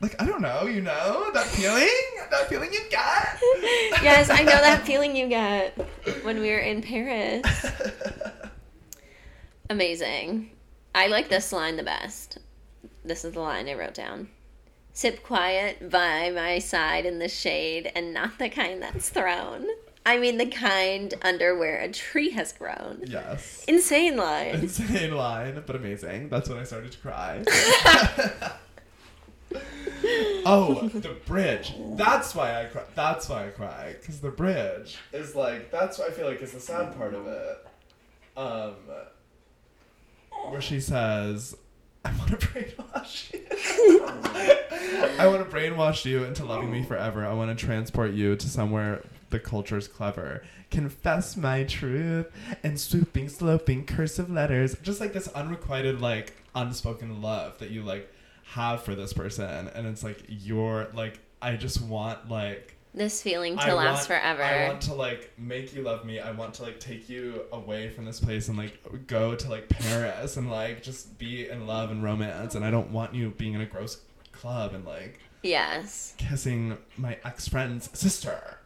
Like 0.00 0.20
I 0.20 0.26
don't 0.26 0.42
know. 0.42 0.66
You 0.66 0.82
know 0.82 1.30
that 1.32 1.46
feeling. 1.46 1.88
That 2.30 2.48
feeling 2.48 2.70
you 2.72 2.80
got. 2.90 3.03
Yes, 4.04 4.30
I 4.30 4.40
know 4.42 4.52
that 4.52 4.82
feeling 4.86 5.16
you 5.16 5.28
get 5.28 5.76
when 6.22 6.40
we 6.40 6.50
were 6.50 6.58
in 6.58 6.82
Paris. 6.82 7.44
Amazing. 9.70 10.50
I 10.94 11.06
like 11.08 11.28
this 11.28 11.52
line 11.52 11.76
the 11.76 11.82
best. 11.82 12.38
This 13.04 13.24
is 13.24 13.32
the 13.34 13.40
line 13.40 13.68
I 13.68 13.74
wrote 13.74 13.94
down. 13.94 14.28
Sip 14.92 15.22
quiet 15.24 15.90
by 15.90 16.30
my 16.30 16.58
side 16.60 17.04
in 17.04 17.18
the 17.18 17.28
shade, 17.28 17.90
and 17.96 18.14
not 18.14 18.38
the 18.38 18.48
kind 18.48 18.80
that's 18.80 19.08
thrown. 19.08 19.66
I 20.06 20.18
mean 20.18 20.36
the 20.36 20.46
kind 20.46 21.12
under 21.22 21.56
where 21.58 21.80
a 21.80 21.90
tree 21.90 22.30
has 22.30 22.52
grown. 22.52 23.02
yes. 23.06 23.64
Insane 23.66 24.16
line. 24.16 24.54
Insane 24.56 25.12
line, 25.16 25.62
but 25.66 25.74
amazing. 25.74 26.28
That's 26.28 26.48
when 26.48 26.58
I 26.58 26.64
started 26.64 26.92
to 26.92 26.98
cry. 26.98 27.42
oh, 30.46 30.88
the 30.92 31.16
bridge. 31.26 31.74
That's 31.92 32.34
why 32.34 32.62
I 32.62 32.66
cry. 32.66 32.82
That's 32.94 33.28
why 33.28 33.46
I 33.46 33.50
cry. 33.50 33.94
Because 34.00 34.20
the 34.20 34.30
bridge 34.30 34.98
is 35.12 35.34
like, 35.34 35.70
that's 35.70 35.98
what 35.98 36.10
I 36.10 36.12
feel 36.12 36.26
like 36.26 36.42
is 36.42 36.52
the 36.52 36.60
sad 36.60 36.96
part 36.96 37.14
of 37.14 37.26
it. 37.26 37.66
Um, 38.36 38.74
where 40.48 40.60
she 40.60 40.80
says, 40.80 41.56
I 42.04 42.12
want 42.18 42.30
to 42.30 42.36
brainwash 42.46 43.32
you. 43.32 44.04
I 45.18 45.26
want 45.26 45.48
to 45.48 45.56
brainwash 45.56 46.04
you 46.04 46.24
into 46.24 46.44
loving 46.44 46.70
me 46.70 46.82
forever. 46.82 47.24
I 47.24 47.32
want 47.32 47.56
to 47.56 47.66
transport 47.66 48.12
you 48.12 48.36
to 48.36 48.48
somewhere 48.48 49.04
the 49.30 49.38
culture's 49.38 49.88
clever. 49.88 50.42
Confess 50.70 51.36
my 51.36 51.64
truth 51.64 52.30
and 52.62 52.78
swooping, 52.78 53.28
sloping, 53.28 53.86
cursive 53.86 54.30
letters. 54.30 54.76
Just 54.82 55.00
like 55.00 55.12
this 55.12 55.28
unrequited, 55.28 56.00
like, 56.00 56.34
unspoken 56.54 57.22
love 57.22 57.58
that 57.58 57.70
you, 57.70 57.82
like, 57.82 58.10
have 58.54 58.82
for 58.82 58.94
this 58.94 59.12
person. 59.12 59.68
And 59.74 59.86
it's 59.86 60.02
like, 60.04 60.22
you're, 60.28 60.88
like, 60.94 61.18
I 61.42 61.56
just 61.56 61.82
want, 61.82 62.30
like, 62.30 62.76
This 62.94 63.20
feeling 63.20 63.56
to 63.58 63.64
I 63.64 63.72
last 63.72 63.96
want- 63.96 64.20
forever. 64.22 64.42
I 64.42 64.68
want 64.68 64.80
to 64.82 64.94
like 64.94 65.32
make 65.36 65.74
you 65.74 65.82
love 65.82 66.04
me. 66.04 66.20
I 66.20 66.30
want 66.30 66.54
to 66.54 66.62
like 66.62 66.78
take 66.78 67.08
you 67.08 67.42
away 67.50 67.90
from 67.90 68.04
this 68.04 68.20
place 68.20 68.46
and 68.48 68.56
like 68.56 68.78
go 69.08 69.34
to 69.34 69.50
like 69.50 69.68
Paris 69.68 70.36
and 70.36 70.48
like 70.48 70.80
just 70.80 71.18
be 71.18 71.48
in 71.48 71.66
love 71.66 71.90
and 71.90 72.04
romance. 72.04 72.54
And 72.54 72.64
I 72.64 72.70
don't 72.70 72.92
want 72.92 73.12
you 73.12 73.30
being 73.30 73.54
in 73.54 73.60
a 73.62 73.66
gross 73.66 74.00
club 74.30 74.74
and 74.74 74.84
like 74.84 75.18
yes. 75.42 76.14
kissing 76.18 76.78
my 76.96 77.18
ex 77.24 77.48
friend's 77.48 77.90
sister. 77.98 78.58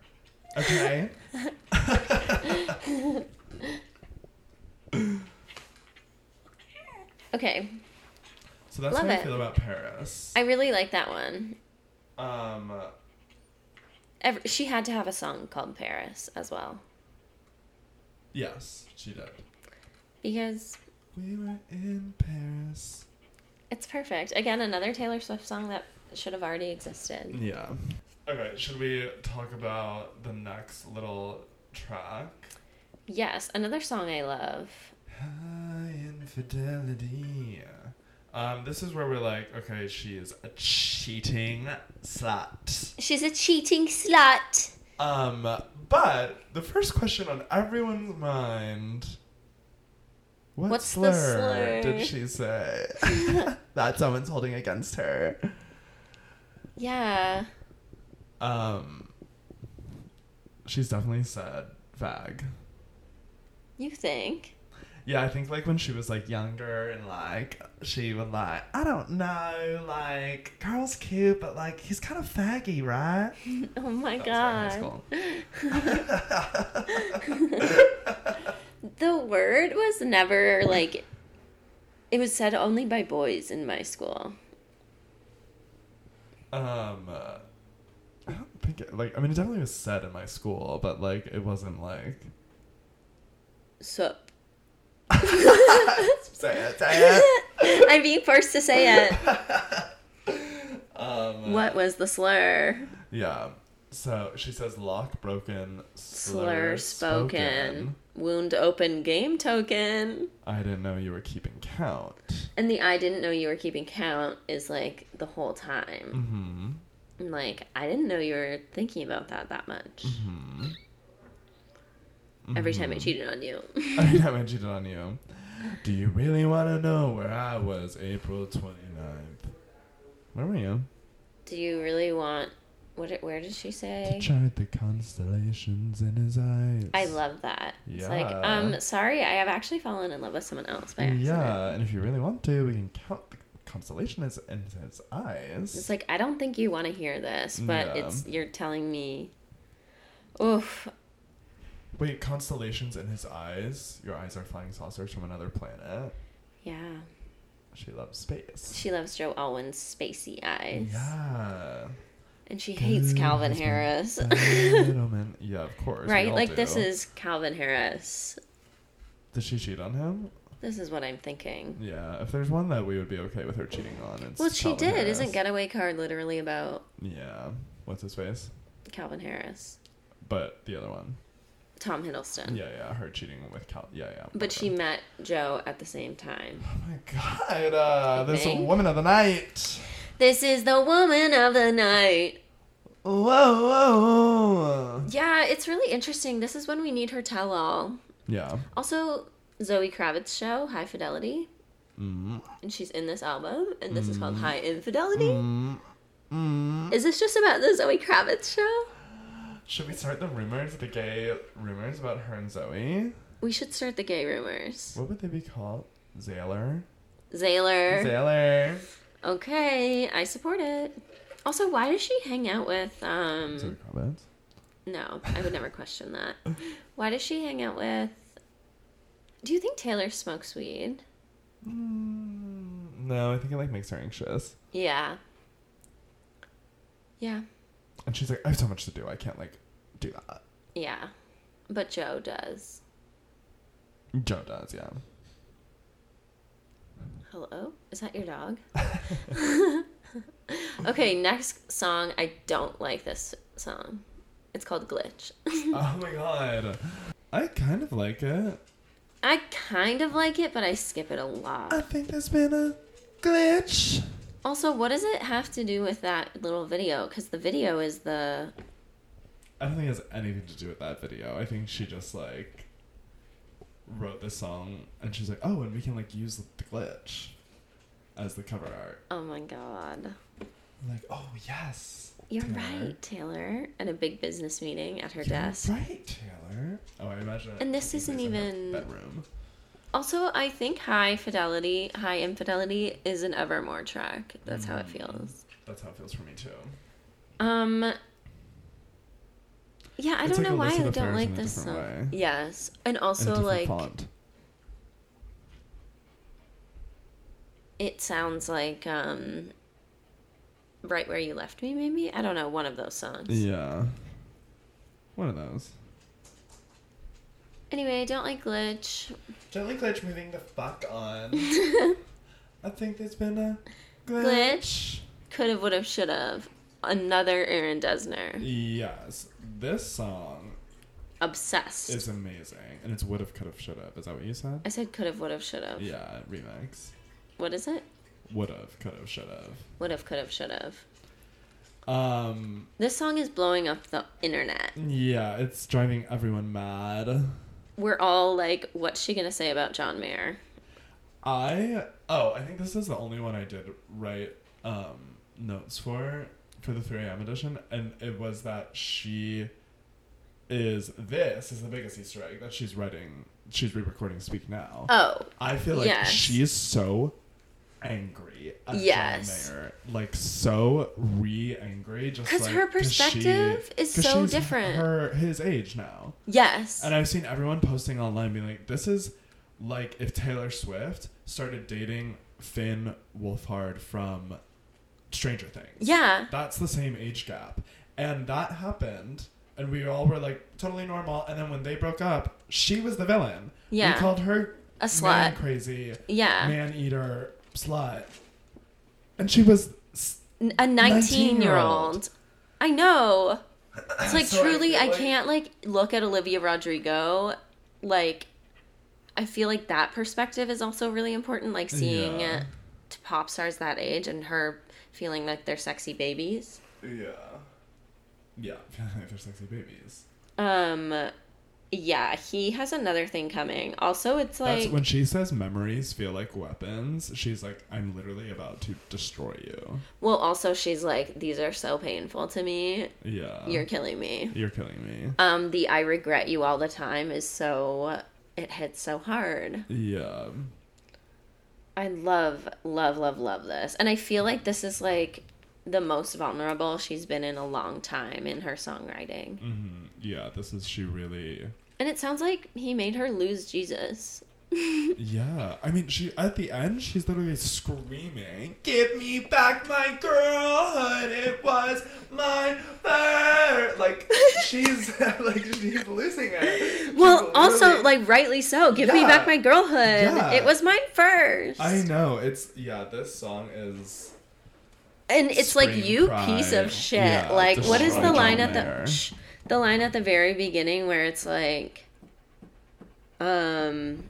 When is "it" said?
9.16-9.24, 82.10-82.18, 88.82-88.94, 89.30-89.34, 91.28-91.42, 96.56-96.78, 97.60-97.86, 99.06-99.12, 220.60-220.98, 233.52-233.58, 258.22-258.58, 260.38-260.54, 261.10-261.18, 265.04-265.22, 269.86-269.88, 294.76-294.86, 295.88-295.96, 307.78-308.00, 337.68-337.82, 358.00-358.18, 438.36-438.50, 451.88-451.98, 461.12-461.44, 466.32-466.94, 470.32-470.44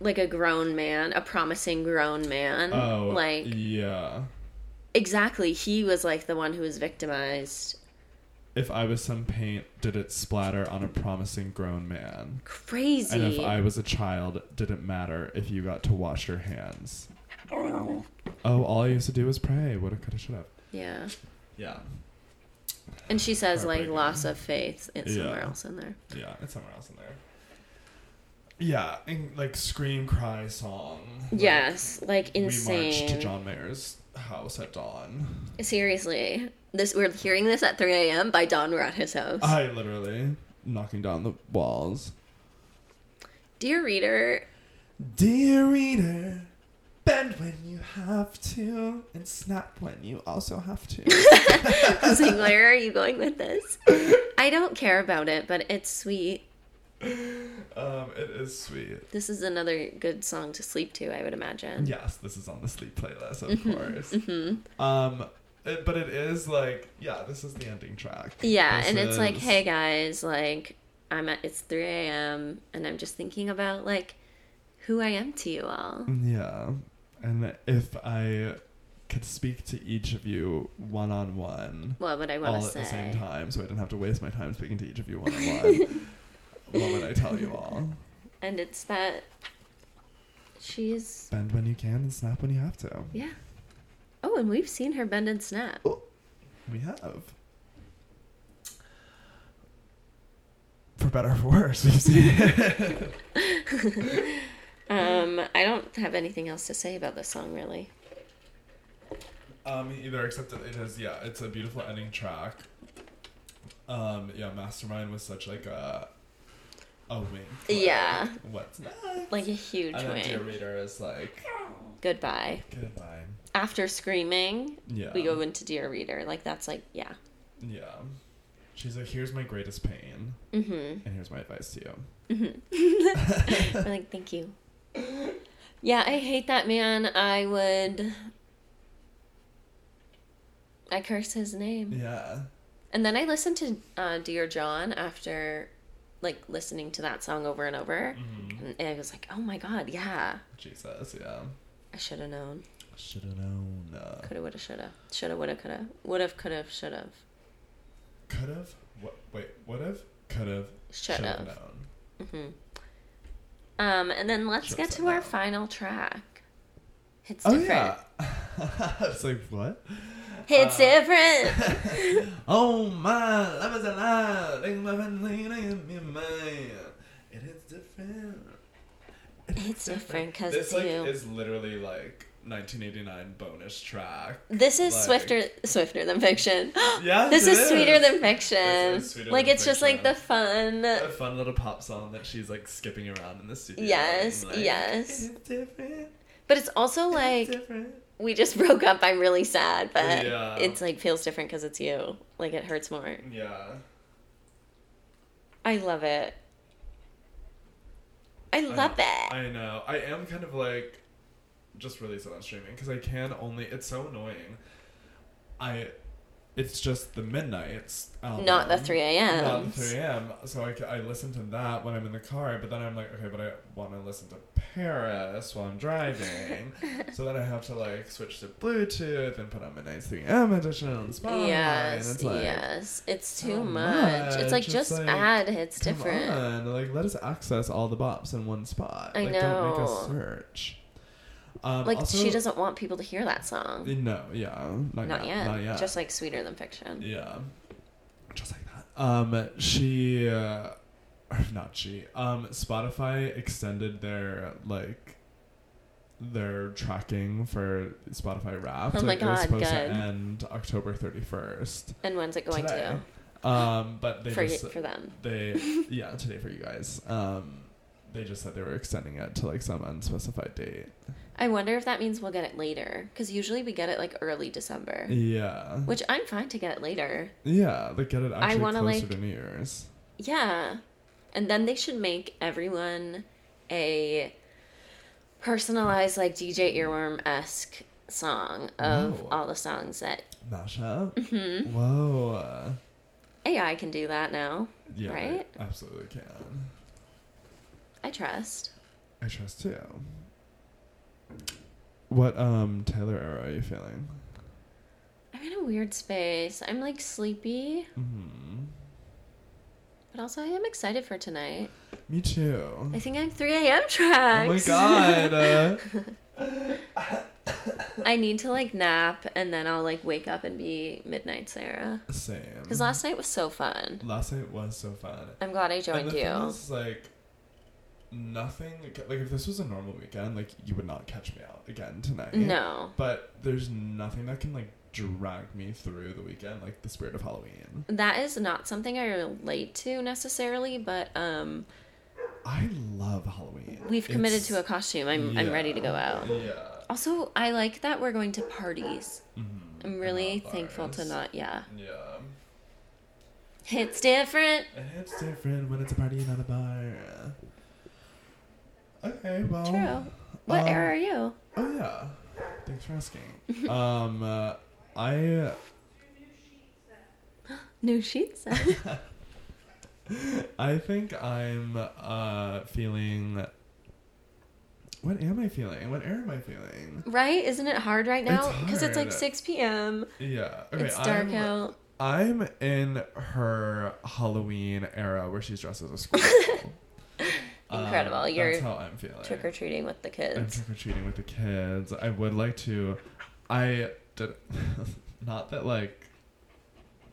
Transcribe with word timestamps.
like 0.00 0.18
a 0.18 0.26
grown 0.26 0.74
man, 0.74 1.12
a 1.12 1.20
promising 1.20 1.82
grown 1.82 2.28
man. 2.28 2.72
oh 2.72 3.08
like 3.08 3.46
yeah. 3.48 4.22
exactly, 4.94 5.52
he 5.52 5.84
was 5.84 6.04
like 6.04 6.26
the 6.26 6.36
one 6.36 6.52
who 6.54 6.62
was 6.62 6.78
victimized. 6.78 7.76
If 8.56 8.68
I 8.70 8.84
was 8.84 9.02
some 9.02 9.24
paint, 9.24 9.64
did 9.80 9.94
it 9.94 10.10
splatter 10.10 10.68
on 10.68 10.82
a 10.82 10.88
promising 10.88 11.50
grown 11.50 11.86
man? 11.86 12.40
Crazy. 12.44 13.14
And 13.14 13.32
if 13.32 13.40
I 13.40 13.60
was 13.60 13.78
a 13.78 13.82
child, 13.82 14.42
did 14.56 14.72
it 14.72 14.82
matter 14.82 15.30
if 15.36 15.50
you 15.50 15.62
got 15.62 15.84
to 15.84 15.92
wash 15.92 16.26
your 16.26 16.38
hands? 16.38 17.08
Oh, 18.44 18.62
all 18.64 18.82
I 18.82 18.88
used 18.88 19.06
to 19.06 19.12
do 19.12 19.26
was 19.26 19.38
pray. 19.38 19.76
Woulda, 19.76 19.96
coulda, 19.96 20.18
shoulda. 20.18 20.44
yeah. 20.72 21.08
Yeah. 21.56 21.78
And 23.08 23.20
she 23.20 23.34
says 23.34 23.64
like 23.64 23.86
loss 23.88 24.24
of 24.24 24.38
faith. 24.38 24.88
It's 24.94 25.14
somewhere 25.14 25.42
else 25.42 25.64
in 25.64 25.76
there. 25.76 25.94
Yeah, 26.16 26.34
it's 26.42 26.54
somewhere 26.54 26.72
else 26.74 26.88
in 26.90 26.96
there. 26.96 27.14
Yeah, 28.58 28.96
and 29.06 29.36
like 29.36 29.56
scream 29.56 30.06
cry 30.06 30.46
song. 30.48 31.00
Like, 31.32 31.40
Yes, 31.40 32.02
like 32.06 32.34
insane. 32.34 32.78
We 32.78 32.84
marched 33.00 33.08
to. 33.08 33.20
John 33.20 33.44
Mayer's 33.44 33.96
house 34.16 34.58
at 34.58 34.72
dawn. 34.72 35.26
Seriously, 35.60 36.50
this 36.72 36.94
we're 36.94 37.10
hearing 37.10 37.44
this 37.44 37.62
at 37.62 37.78
3 37.78 37.92
a.m. 37.92 38.30
by 38.30 38.44
dawn. 38.44 38.70
We're 38.70 38.80
at 38.80 38.94
his 38.94 39.12
house. 39.14 39.40
I 39.42 39.68
literally 39.70 40.36
knocking 40.64 41.02
down 41.02 41.22
the 41.24 41.32
walls. 41.52 42.12
Dear 43.58 43.84
reader, 43.84 44.44
Dear 45.16 45.66
reader, 45.66 46.42
bend 47.04 47.34
when 47.36 47.54
you 47.64 47.78
have 47.78 48.40
to, 48.54 49.02
and 49.14 49.26
snap 49.26 49.76
when 49.80 49.96
you 50.02 50.22
also 50.26 50.58
have 50.58 50.86
to. 50.88 51.02
I 52.02 52.08
was 52.08 52.20
like, 52.20 52.36
where 52.36 52.70
are 52.70 52.74
you 52.74 52.92
going 52.92 53.18
with 53.18 53.38
this? 53.38 53.78
I 54.38 54.50
don't 54.50 54.74
care 54.76 55.00
about 55.00 55.28
it, 55.28 55.46
but 55.46 55.66
it's 55.70 55.90
sweet. 55.90 56.42
um, 57.02 58.10
it 58.16 58.30
is 58.30 58.58
sweet. 58.58 59.10
This 59.10 59.30
is 59.30 59.42
another 59.42 59.88
good 59.98 60.22
song 60.24 60.52
to 60.52 60.62
sleep 60.62 60.92
to, 60.94 61.16
I 61.18 61.22
would 61.22 61.32
imagine. 61.32 61.86
Yes, 61.86 62.16
this 62.16 62.36
is 62.36 62.48
on 62.48 62.60
the 62.60 62.68
sleep 62.68 62.94
playlist, 63.00 63.42
of 63.42 63.62
course. 63.62 64.12
Mm-hmm. 64.12 64.80
Um, 64.82 65.24
it- 65.64 65.84
but 65.84 65.96
it 65.96 66.08
is 66.10 66.46
like, 66.48 66.88
yeah, 67.00 67.22
this 67.26 67.44
is 67.44 67.54
the 67.54 67.66
ending 67.66 67.96
track. 67.96 68.34
Yeah, 68.42 68.80
This 68.80 68.90
and 68.90 68.98
it's 68.98 69.18
like, 69.18 69.36
hey 69.36 69.62
guys, 69.64 70.22
like 70.22 70.76
I'm 71.10 71.28
at 71.28 71.38
it's 71.42 71.60
3 71.62 71.82
a.m. 71.82 72.60
and 72.72 72.86
I'm 72.86 72.98
just 72.98 73.14
thinking 73.16 73.50
about 73.50 73.84
like 73.84 74.14
who 74.86 75.00
I 75.00 75.08
am 75.08 75.32
to 75.34 75.50
you 75.50 75.62
all. 75.64 76.04
Yeah, 76.22 76.70
and 77.22 77.54
if 77.66 77.96
I 78.04 78.54
could 79.08 79.24
speak 79.24 79.64
to 79.66 79.84
each 79.84 80.12
of 80.14 80.24
you 80.26 80.70
one 80.76 81.10
on 81.10 81.36
one, 81.36 81.96
What 81.98 82.18
would 82.18 82.30
I 82.30 82.38
want 82.38 82.54
all 82.54 82.60
want 82.60 82.66
at 82.66 82.72
to 82.72 82.78
the 82.78 82.84
same 82.84 83.14
time, 83.14 83.50
so 83.50 83.60
I 83.60 83.64
didn't 83.64 83.78
have 83.78 83.88
to 83.90 83.96
waste 83.96 84.22
my 84.22 84.30
time 84.30 84.54
speaking 84.54 84.78
to 84.78 84.86
each 84.88 84.98
of 84.98 85.08
you 85.08 85.20
one 85.20 85.34
on 85.34 85.46
one, 85.46 86.06
what 86.72 86.92
would 86.92 87.04
I 87.04 87.12
tell 87.12 87.38
you 87.38 87.52
all? 87.54 87.88
And 88.42 88.58
it's 88.60 88.84
that 88.84 89.24
she's 90.60 91.28
Bend 91.30 91.52
when 91.52 91.66
you 91.66 91.74
can 91.74 91.96
and 91.96 92.12
snap 92.12 92.40
when 92.42 92.52
you 92.54 92.60
have 92.60 92.76
to. 92.78 93.04
yeah. 93.12 93.30
Oh, 94.22 94.36
and 94.36 94.48
we've 94.50 94.68
seen 94.68 94.92
her 94.92 95.06
bend 95.06 95.28
and 95.28 95.42
snap. 95.42 95.80
Oh, 95.84 96.02
we 96.70 96.78
have. 96.80 97.22
For 100.98 101.06
better 101.08 101.30
or 101.30 101.34
for 101.36 101.48
worse, 101.48 101.84
we've 101.84 102.00
seen 102.00 102.34
it. 102.36 103.14
Um, 104.90 105.40
I 105.54 105.62
don't 105.62 105.94
have 105.96 106.14
anything 106.14 106.48
else 106.48 106.66
to 106.66 106.74
say 106.74 106.96
about 106.96 107.14
this 107.14 107.28
song 107.28 107.54
really. 107.54 107.88
Um, 109.64 109.92
either, 110.02 110.24
except 110.26 110.50
that 110.50 110.62
it 110.62 110.74
is, 110.76 110.98
yeah, 110.98 111.16
it's 111.22 111.42
a 111.42 111.48
beautiful 111.48 111.82
ending 111.82 112.10
track. 112.10 112.56
Um, 113.88 114.32
yeah, 114.34 114.50
Mastermind 114.52 115.10
was 115.12 115.22
such 115.22 115.46
like 115.46 115.66
a 115.66 116.08
a 117.10 117.18
wink. 117.20 117.44
like, 117.68 117.80
Yeah. 117.80 118.28
What's 118.50 118.78
next? 118.80 119.30
Like 119.32 119.48
a 119.48 119.52
huge 119.52 119.94
and 119.96 120.22
Dear. 120.22 120.40
Reader 120.42 120.76
is 120.78 121.00
like 121.00 121.44
Goodbye. 122.00 122.62
goodbye. 122.70 123.24
After 123.54 123.86
screaming, 123.88 124.78
Yeah. 124.88 125.12
we 125.12 125.22
go 125.22 125.40
into 125.40 125.64
Dear 125.64 125.88
Reader. 125.88 126.24
Like 126.26 126.42
that's 126.44 126.66
like 126.68 126.82
yeah. 126.92 127.12
Yeah. 127.60 127.82
She's 128.74 128.96
like, 128.96 129.06
here's 129.08 129.32
my 129.34 129.42
greatest 129.42 129.82
pain, 129.82 130.34
Mm-hmm. 130.54 130.72
and 131.06 131.14
here's 131.14 131.30
my 131.30 131.40
advice 131.40 131.74
to 131.74 131.80
you. 132.30 132.54
We're 133.74 133.82
like, 133.84 134.10
thank 134.10 134.32
you. 134.32 134.50
Yeah, 135.82 136.04
I 136.06 136.18
hate 136.18 136.46
that 136.48 136.68
man. 136.68 137.06
I 137.06 137.46
would. 137.46 138.12
I 140.92 141.00
curse 141.00 141.32
his 141.32 141.54
name. 141.54 141.98
Yeah. 142.02 142.40
And 142.92 143.04
then 143.06 143.16
I 143.16 143.24
listened 143.24 143.56
to 143.58 143.76
uh, 143.96 144.18
Dear 144.18 144.46
John 144.48 144.92
after, 144.92 145.68
like, 146.20 146.42
listening 146.48 146.90
to 146.92 147.02
that 147.02 147.22
song 147.22 147.46
over 147.46 147.64
and 147.66 147.76
over. 147.76 148.16
Mhm. 148.18 148.74
And 148.78 148.88
I 148.88 148.94
was 148.94 149.12
like, 149.12 149.28
oh 149.30 149.38
my 149.38 149.56
god, 149.58 149.88
yeah. 149.88 150.38
Jesus, 150.58 151.14
yeah. 151.18 151.40
I 151.94 151.96
should 151.96 152.18
have 152.18 152.30
known. 152.30 152.64
Should 152.96 153.22
have 153.22 153.36
known. 153.38 153.94
Uh, 153.94 154.20
Coulda, 154.22 154.42
woulda, 154.42 154.58
shoulda. 154.58 154.90
Shoulda, 155.12 155.36
woulda, 155.36 155.54
coulda. 155.56 155.86
Would've, 156.02 156.36
could've, 156.36 156.70
should've. 156.70 157.14
could 158.28 158.48
have. 158.50 158.74
What? 159.00 159.16
Wait. 159.32 159.46
Would 159.66 159.80
have. 159.80 159.98
Could 160.28 160.48
have. 160.48 160.66
Should've. 160.90 161.22
known. 161.46 162.26
hmm 162.30 162.46
Um, 163.80 164.10
and 164.10 164.28
then 164.28 164.46
let's 164.46 164.66
Should've 164.68 164.76
get 164.76 164.90
to 164.92 165.08
our 165.08 165.22
final 165.22 165.66
track. 165.66 166.42
It's 167.26 167.46
Oh 167.46 167.56
different. 167.56 167.96
yeah. 168.20 168.92
it's 169.00 169.24
like 169.24 169.40
what? 169.48 169.82
It's 170.48 170.78
Uh, 170.80 171.00
different. 171.00 172.28
oh 172.48 172.90
my, 172.90 173.58
love 173.58 173.76
is 173.76 173.84
alive. 173.84 174.62
Like 174.62 174.76
my 174.76 174.96
family, 174.96 175.48
like 175.48 175.86
me, 175.86 175.98
man. 176.00 176.70
It 177.30 177.42
is 177.44 177.62
different. 177.62 178.46
It 179.48 179.58
is 179.58 179.70
It's 179.70 179.84
different 179.86 180.34
'cause 180.34 180.52
this 180.52 180.72
like 180.72 180.84
is 180.86 181.26
literally 181.26 181.76
like 181.76 182.26
1989 182.50 183.34
bonus 183.38 183.80
track. 183.80 184.38
This 184.48 184.78
is 184.80 184.92
Like- 184.94 185.04
swifter 185.04 185.42
swifter 185.64 186.04
than 186.04 186.20
fiction. 186.20 186.72
Yes, 187.02 187.30
this 187.30 187.46
is 187.46 187.68
sweeter 187.68 187.98
than 187.98 188.20
fiction. 188.20 188.58
Is 188.96 189.16
like 189.28 189.46
than 189.46 189.54
it's 189.54 189.64
just 189.64 189.80
like 189.80 190.02
the 190.02 190.14
fun. 190.14 190.84
A 190.84 191.08
fun 191.08 191.36
little 191.38 191.52
pop 191.54 191.82
song 191.82 192.12
that 192.12 192.26
she's 192.26 192.50
like 192.50 192.68
skipping 192.68 193.08
around 193.08 193.40
in 193.40 193.46
the 193.46 193.56
studio. 193.56 193.84
Yes, 193.84 194.44
like, 194.44 194.56
yes. 194.58 195.30
It's. 195.48 196.10
But 196.46 196.58
it's 196.58 196.68
also 196.76 197.08
like 197.08 197.54
we 198.18 198.34
just 198.34 198.58
broke 198.62 198.82
up. 198.82 198.98
I'm 199.02 199.18
really 199.18 199.44
sad, 199.44 199.90
but 199.94 200.26
Yeah. 200.26 200.56
it's 200.56 200.80
like 200.80 200.98
feels 200.98 201.22
different 201.24 201.48
because 201.48 201.64
it's 201.64 201.80
you. 201.80 202.16
Like 202.38 202.52
it 202.52 202.64
hurts 202.64 202.90
more. 202.90 203.16
Yeah. 203.32 203.74
I 205.64 205.76
love 205.76 206.02
it. 206.04 206.34
I 208.52 208.60
love 208.60 208.98
it. 208.98 209.32
I 209.32 209.48
know. 209.50 209.82
I 209.86 209.98
am 209.98 210.26
kind 210.26 210.42
of 210.42 210.54
like 210.54 210.99
just 211.78 212.00
release 212.00 212.26
it 212.26 212.32
on 212.32 212.42
streaming 212.42 212.72
because 212.72 212.88
I 212.88 212.98
can 212.98 213.34
only. 213.40 213.64
It's 213.64 213.86
so 213.86 214.08
annoying. 214.08 214.58
I 215.60 215.88
it's 216.56 216.80
just 216.80 217.14
the 217.14 217.22
Midnights 217.22 218.10
album. 218.22 218.44
Not 218.44 218.68
the 218.68 218.76
3 218.76 219.00
a.m. 219.00 219.44
Not 219.44 219.64
the 219.64 219.70
3 219.70 219.98
a.m. 219.98 220.32
So 220.44 220.64
I, 220.64 220.96
I 220.96 221.00
listen 221.00 221.32
to 221.34 221.38
that 221.50 221.84
when 221.84 221.94
I'm 221.94 222.04
in 222.06 222.12
the 222.12 222.18
car, 222.18 222.58
but 222.60 222.70
then 222.70 222.82
I'm 222.82 222.96
like, 222.96 223.12
okay, 223.14 223.28
but 223.28 223.40
I 223.40 223.52
want 223.76 223.92
to 223.92 224.00
listen 224.00 224.28
to 224.28 224.36
Paris 224.74 225.54
while 225.54 225.66
I'm 225.66 225.78
driving. 225.78 226.72
so 227.14 227.24
then 227.24 227.36
I 227.36 227.44
have 227.44 227.62
to 227.66 227.74
like 227.74 228.10
switch 228.10 228.40
to 228.40 228.46
Bluetooth 228.46 229.38
and 229.38 229.48
put 229.48 229.62
on 229.62 229.74
Midnights 229.76 230.08
3 230.08 230.22
a.m. 230.22 230.52
edition 230.52 230.88
on 230.88 231.08
Spotify. 231.08 231.30
and 231.30 231.48
yes, 231.48 232.14
it's 232.14 232.24
like, 232.24 232.42
yes. 232.42 233.02
It's 233.06 233.40
too 233.40 233.62
much. 233.62 234.34
It's 234.34 234.52
like 234.52 234.64
much. 234.64 234.68
just 234.68 234.92
like, 234.92 235.08
add 235.08 235.48
hits 235.48 235.78
different. 235.78 236.30
on, 236.30 236.66
like 236.66 236.92
let 236.92 237.04
us 237.04 237.16
access 237.22 237.70
all 237.70 237.86
the 237.86 237.96
bops 237.96 238.34
in 238.34 238.44
one 238.44 238.66
spot. 238.66 239.12
I 239.14 239.24
like, 239.24 239.34
Don't 239.34 239.70
make 239.70 239.80
us 239.80 240.06
search. 240.08 240.79
Um, 241.64 241.84
Like 241.86 241.98
also- 241.98 242.18
she 242.18 242.30
doesn't 242.30 242.56
want 242.56 242.76
people 242.76 242.96
to 242.96 243.02
hear 243.02 243.24
that 243.24 243.46
song. 243.46 243.84
No, 244.04 244.22
yeah, 244.32 244.48
not, 244.94 245.08
Not 245.08 245.26
yet, 245.26 245.36
yet. 245.36 245.46
Not 245.46 245.62
yet. 245.62 245.78
Just 245.78 245.96
like 245.96 246.10
sweeter 246.10 246.42
than 246.42 246.54
fiction. 246.54 247.02
Yeah. 247.02 247.38
Just 248.34 248.52
like 248.52 248.60
that. 248.64 249.02
Um, 249.02 249.48
she, 249.58 250.28
uh, 250.28 250.70
not 251.52 251.70
she. 251.76 252.04
Um, 252.14 252.46
Spotify 252.48 253.36
extended 253.36 254.00
their 254.00 254.52
like 254.66 255.16
their 256.20 256.68
tracking 256.70 257.46
for 257.46 257.94
Spotify 258.10 258.62
Wrapped. 258.62 258.96
Oh 258.96 259.00
my 259.00 259.08
like, 259.08 259.22
it 259.22 259.26
was 259.26 259.38
God, 259.38 259.44
supposed 259.44 259.64
to 259.66 259.70
good. 259.70 259.90
end 259.90 260.44
October 260.50 260.94
thirty 260.94 261.20
first. 261.20 261.94
And 262.02 262.16
when's 262.16 262.36
it 262.36 262.44
going 262.44 262.62
Today. 262.66 262.96
Um, 263.42 263.98
but 264.00 264.22
they? 264.24 264.30
For 264.30 264.46
just 264.46 264.64
y- 264.64 264.70
for 264.70 264.80
them. 264.82 265.12
they 265.22 265.54
yeah 265.88 266.10
today 266.12 266.38
for 266.38 266.50
you 266.50 266.58
guys. 266.62 267.00
Um, 267.06 267.62
they 268.12 268.24
just 268.24 268.42
said 268.42 268.54
they 268.54 268.62
were 268.62 268.74
extending 268.74 269.16
it 269.16 269.34
to 269.36 269.46
like 269.46 269.62
some 269.62 269.82
unspecified 269.82 270.54
date. 270.54 270.86
I 271.40 271.48
wonder 271.48 271.74
if 271.76 271.86
that 271.86 271.98
means 272.00 272.20
we'll 272.20 272.32
get 272.32 272.44
it 272.44 272.58
later 272.58 273.08
because 273.12 273.32
usually 273.32 273.62
we 273.62 273.72
get 273.72 273.88
it 273.88 273.98
like 273.98 274.14
early 274.20 274.50
December, 274.50 275.06
Yeah. 275.08 275.78
which 275.78 276.02
I'm 276.08 276.26
fine 276.26 276.50
to 276.50 276.58
get 276.58 276.76
it 276.76 276.82
later. 276.82 277.30
Yeah, 277.44 277.92
like 277.96 278.10
get 278.10 278.22
it 278.22 278.32
I 278.32 278.40
actually 278.48 278.60
wanna, 278.60 278.80
closer 278.80 279.00
like- 279.06 279.08
to 279.08 279.16
New 279.16 279.26
Year's. 279.28 279.86
Yeah, 280.18 280.76
and 281.34 281.48
then 281.50 281.64
they 281.64 281.74
should 281.74 281.96
make 281.96 282.36
everyone 282.42 283.24
a 283.70 284.34
personalized 285.40 286.18
like 286.18 286.34
DJ 286.34 286.76
Earworm 286.76 287.20
esque 287.26 287.82
song 288.08 288.68
of 288.78 289.20
Whoa. 289.22 289.28
all 289.30 289.46
the 289.46 289.54
songs 289.54 290.00
that 290.00 290.22
Mashup. 290.50 291.14
Mhm. 291.14 291.72
Whoa. 291.72 292.74
AI 293.46 293.74
can 293.76 293.90
do 293.90 294.06
that 294.08 294.30
now. 294.32 294.68
Yeah, 294.94 295.12
Right? 295.12 295.46
Absolutely 295.58 296.06
can. 296.08 296.68
I 298.04 298.10
trust. 298.10 298.72
I 299.22 299.28
trust 299.28 299.62
too. 299.62 299.78
What 302.08 302.38
um 302.38 302.82
Taylor 302.84 303.16
era 303.16 303.46
are 303.48 303.50
you 303.50 303.62
feeling? 303.62 304.08
I'm 305.34 305.42
in 305.42 305.52
a 305.54 305.64
weird 305.64 305.94
space. 305.94 306.62
I'm 306.66 306.80
like 306.80 307.00
sleepy, 307.00 307.86
hmm 307.94 308.64
but 310.12 310.20
also 310.20 310.42
I 310.42 310.46
am 310.46 310.64
excited 310.64 311.04
for 311.04 311.18
tonight. 311.18 311.70
Me 312.08 312.20
too. 312.20 312.90
I 312.92 312.98
think 312.98 313.16
I'm 313.16 313.30
3 313.30 313.68
a.m. 313.68 313.82
tracks. 313.88 314.68
Oh 314.68 314.88
my 315.28 315.28
god. 315.28 315.78
Uh, 316.36 317.16
I 318.04 318.16
need 318.16 318.40
to 318.40 318.50
like 318.50 318.74
nap 318.74 319.26
and 319.34 319.52
then 319.52 319.66
I'll 319.66 319.82
like 319.82 320.02
wake 320.04 320.26
up 320.26 320.44
and 320.44 320.58
be 320.58 321.02
midnight 321.04 321.48
Sarah. 321.48 322.00
same. 322.10 322.40
Because 322.62 322.80
last 322.80 323.04
night 323.04 323.16
was 323.16 323.26
so 323.26 323.50
fun. 323.50 324.00
last 324.04 324.32
night 324.32 324.50
was 324.50 324.76
so 324.76 324.92
fun. 324.92 325.28
I'm 325.40 325.52
glad 325.52 325.70
I 325.70 325.80
joined 325.80 326.12
you. 326.12 326.20
thing 326.24 326.48
is, 326.48 326.70
like 326.70 327.04
nothing 328.12 328.72
like 329.08 329.18
if 329.20 329.30
this 329.30 329.46
was 329.46 329.60
a 329.60 329.64
normal 329.64 329.92
weekend, 329.94 330.36
like 330.36 330.48
you 330.66 330.74
would 330.74 330.86
not 330.86 331.06
catch 331.06 331.34
me 331.36 331.42
out 331.48 331.62
again 331.68 332.00
tonight. 332.02 332.34
No. 332.34 332.90
But 332.96 333.32
there's 333.42 333.68
nothing 333.70 334.26
that 334.26 334.40
can 334.40 334.52
like 334.52 334.70
drag 334.92 335.54
me 335.54 335.72
through 335.72 336.14
the 336.14 336.22
weekend, 336.22 336.62
like 336.62 336.82
the 336.82 336.88
spirit 336.88 337.14
of 337.14 337.22
Halloween. 337.22 337.84
That 337.88 338.18
is 338.18 338.36
not 338.36 338.66
something 338.66 338.98
I 338.98 339.06
relate 339.06 339.74
to 339.76 340.02
necessarily, 340.02 340.78
but 340.78 341.10
um 341.16 341.66
I 342.44 342.68
love 342.96 343.26
Halloween. 343.26 343.80
we've 343.88 344.06
committed 344.08 344.36
It's- 344.38 344.48
to 344.48 344.58
a 344.58 344.62
costume. 344.62 345.08
I'm 345.08 345.36
I'm 345.38 345.50
ready 345.52 345.72
to 345.72 345.80
go 345.80 345.94
out. 345.94 346.28
Yeah. 346.28 346.52
Also, 346.88 347.30
I 347.36 347.52
like 347.52 347.82
that 347.82 348.00
we're 348.00 348.10
going 348.12 348.32
to 348.32 348.42
parties. 348.42 349.22
Mhm. 349.38 349.44
I'm 349.84 350.00
really 350.00 350.40
thankful 350.40 350.88
to 350.90 351.04
not 351.04 351.34
yeah. 351.34 351.62
Yeah. 351.76 351.86
It's 353.72 354.00
different. 354.00 354.66
It's 354.98 355.20
different 355.20 355.70
when 355.70 355.80
it's 355.80 355.92
a 355.92 355.94
party, 355.94 356.18
and 356.18 356.28
not 356.28 356.40
a 356.40 356.42
bar. 356.42 356.92
Okay, 359.04 359.44
well. 359.44 359.66
True. 359.66 360.04
What 360.46 360.62
um, 360.62 360.68
era 360.68 360.90
are 360.90 360.96
you? 360.96 361.32
Oh 361.56 361.76
yeah. 361.76 362.06
Thanks 362.66 362.84
for 362.84 362.94
asking. 362.94 363.22
um, 363.68 364.22
uh, 364.22 364.54
I 364.96 365.52
New 367.82 368.00
sheets. 368.02 368.46
I 370.58 370.78
think 370.78 371.14
I'm 371.22 371.76
uh 371.76 372.60
feeling. 372.64 373.46
What 375.02 375.22
am 375.22 375.40
I 375.40 375.48
feeling? 375.48 375.90
What 375.90 376.02
era 376.04 376.16
am 376.16 376.28
I 376.28 376.38
feeling? 376.38 377.02
right? 377.06 377.42
Isn't 377.44 377.66
it 377.66 377.76
hard 377.76 378.06
right 378.06 378.24
now? 378.24 378.52
Because 378.60 378.82
it's 378.82 378.96
like 378.96 379.12
6 379.12 379.40
p.m. 379.40 380.04
Yeah. 380.18 380.64
Okay. 380.74 380.84
it's 380.84 380.96
dark 380.96 381.28
I'm, 381.28 381.34
out. 381.34 381.76
I'm 381.98 382.48
in 382.60 383.02
her 383.14 383.94
Halloween 384.04 384.86
era 384.94 385.30
where 385.30 385.40
she's 385.40 385.60
dressed 385.60 385.82
as 385.82 385.90
a 385.90 385.96
squirrel. 385.96 386.26
Incredible. 387.98 388.28
You're 388.28 388.52
that's 388.52 388.62
how 388.62 388.76
I'm 388.76 388.96
feeling. 388.96 389.22
Trick 389.22 389.44
or 389.44 389.50
treating 389.50 389.84
with 389.84 390.02
the 390.02 390.10
kids. 390.10 390.38
I'm 390.38 390.48
trick 390.48 390.70
or 390.70 390.74
treating 390.74 391.04
with 391.06 391.16
the 391.16 391.22
kids. 391.22 391.92
I 391.92 392.10
would 392.10 392.34
like 392.34 392.56
to. 392.58 392.96
I 393.48 393.90
did. 394.16 394.34
not 395.26 395.50
that 395.50 395.66
like 395.66 396.06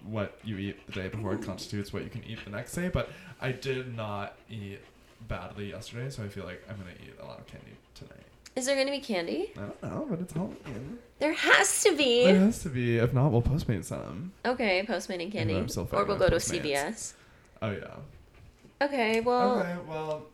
what 0.05 0.39
you 0.43 0.57
eat 0.57 0.85
the 0.87 0.93
day 0.93 1.07
before 1.09 1.35
constitutes 1.37 1.91
what 1.91 2.03
you 2.03 2.09
can 2.09 2.23
eat 2.23 2.39
the 2.45 2.51
next 2.51 2.73
day, 2.73 2.89
but 2.89 3.09
I 3.41 3.51
did 3.51 3.95
not 3.95 4.37
eat 4.49 4.79
badly 5.27 5.71
yesterday, 5.71 6.09
so 6.09 6.23
I 6.23 6.29
feel 6.29 6.45
like 6.45 6.63
I'm 6.69 6.77
gonna 6.77 6.91
eat 7.03 7.15
a 7.21 7.25
lot 7.25 7.39
of 7.39 7.47
candy 7.47 7.75
tonight. 7.95 8.23
Is 8.57 8.65
there 8.65 8.73
going 8.73 8.87
to 8.87 8.91
be 8.91 8.99
candy? 8.99 9.51
I 9.55 9.59
don't 9.59 9.83
know, 9.83 10.07
but 10.09 10.19
it's 10.19 10.33
Halloween. 10.33 10.97
There 11.19 11.33
has 11.33 11.83
to 11.83 11.95
be. 11.95 12.23
There 12.23 12.39
has 12.39 12.63
to 12.63 12.69
be. 12.69 12.97
If 12.97 13.13
not, 13.13 13.31
we'll 13.31 13.43
postmate 13.43 13.85
some. 13.85 14.31
Okay, 14.43 14.83
postmate 14.83 15.21
and 15.21 15.31
candy. 15.31 15.53
Or 15.53 16.05
we'll 16.05 16.17
go 16.17 16.27
to 16.27 16.37
Postmates. 16.37 16.63
CVS. 16.63 17.13
Oh 17.61 17.69
yeah. 17.69 17.97
Okay, 18.81 19.19
well, 19.21 19.59
okay. 19.59 19.75
Well. 19.87 20.25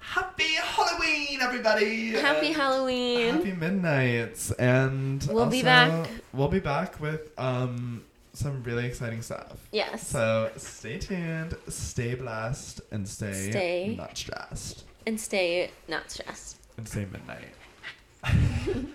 Happy 0.00 0.54
Halloween, 0.54 1.40
everybody! 1.40 2.10
happy 2.12 2.52
Halloween. 2.52 3.34
Happy 3.34 3.52
midnights, 3.52 4.50
and 4.52 5.22
We'll 5.30 5.46
be 5.46 5.62
back. 5.62 6.08
We'll 6.32 6.48
be 6.48 6.58
back 6.60 6.98
with 7.00 7.30
um 7.38 8.02
some 8.32 8.62
really 8.62 8.86
exciting 8.86 9.22
stuff. 9.22 9.58
yes. 9.72 10.06
So 10.06 10.50
stay 10.56 10.98
tuned, 10.98 11.56
stay 11.68 12.14
blessed, 12.14 12.80
and 12.90 13.06
stay, 13.08 13.50
Stay. 13.50 13.94
not 13.96 14.16
stressed, 14.16 14.84
and 15.06 15.20
stay 15.20 15.70
not 15.88 16.10
stressed. 16.10 16.56
and 16.76 16.88
stay 16.88 17.06
midnight. 17.12 17.54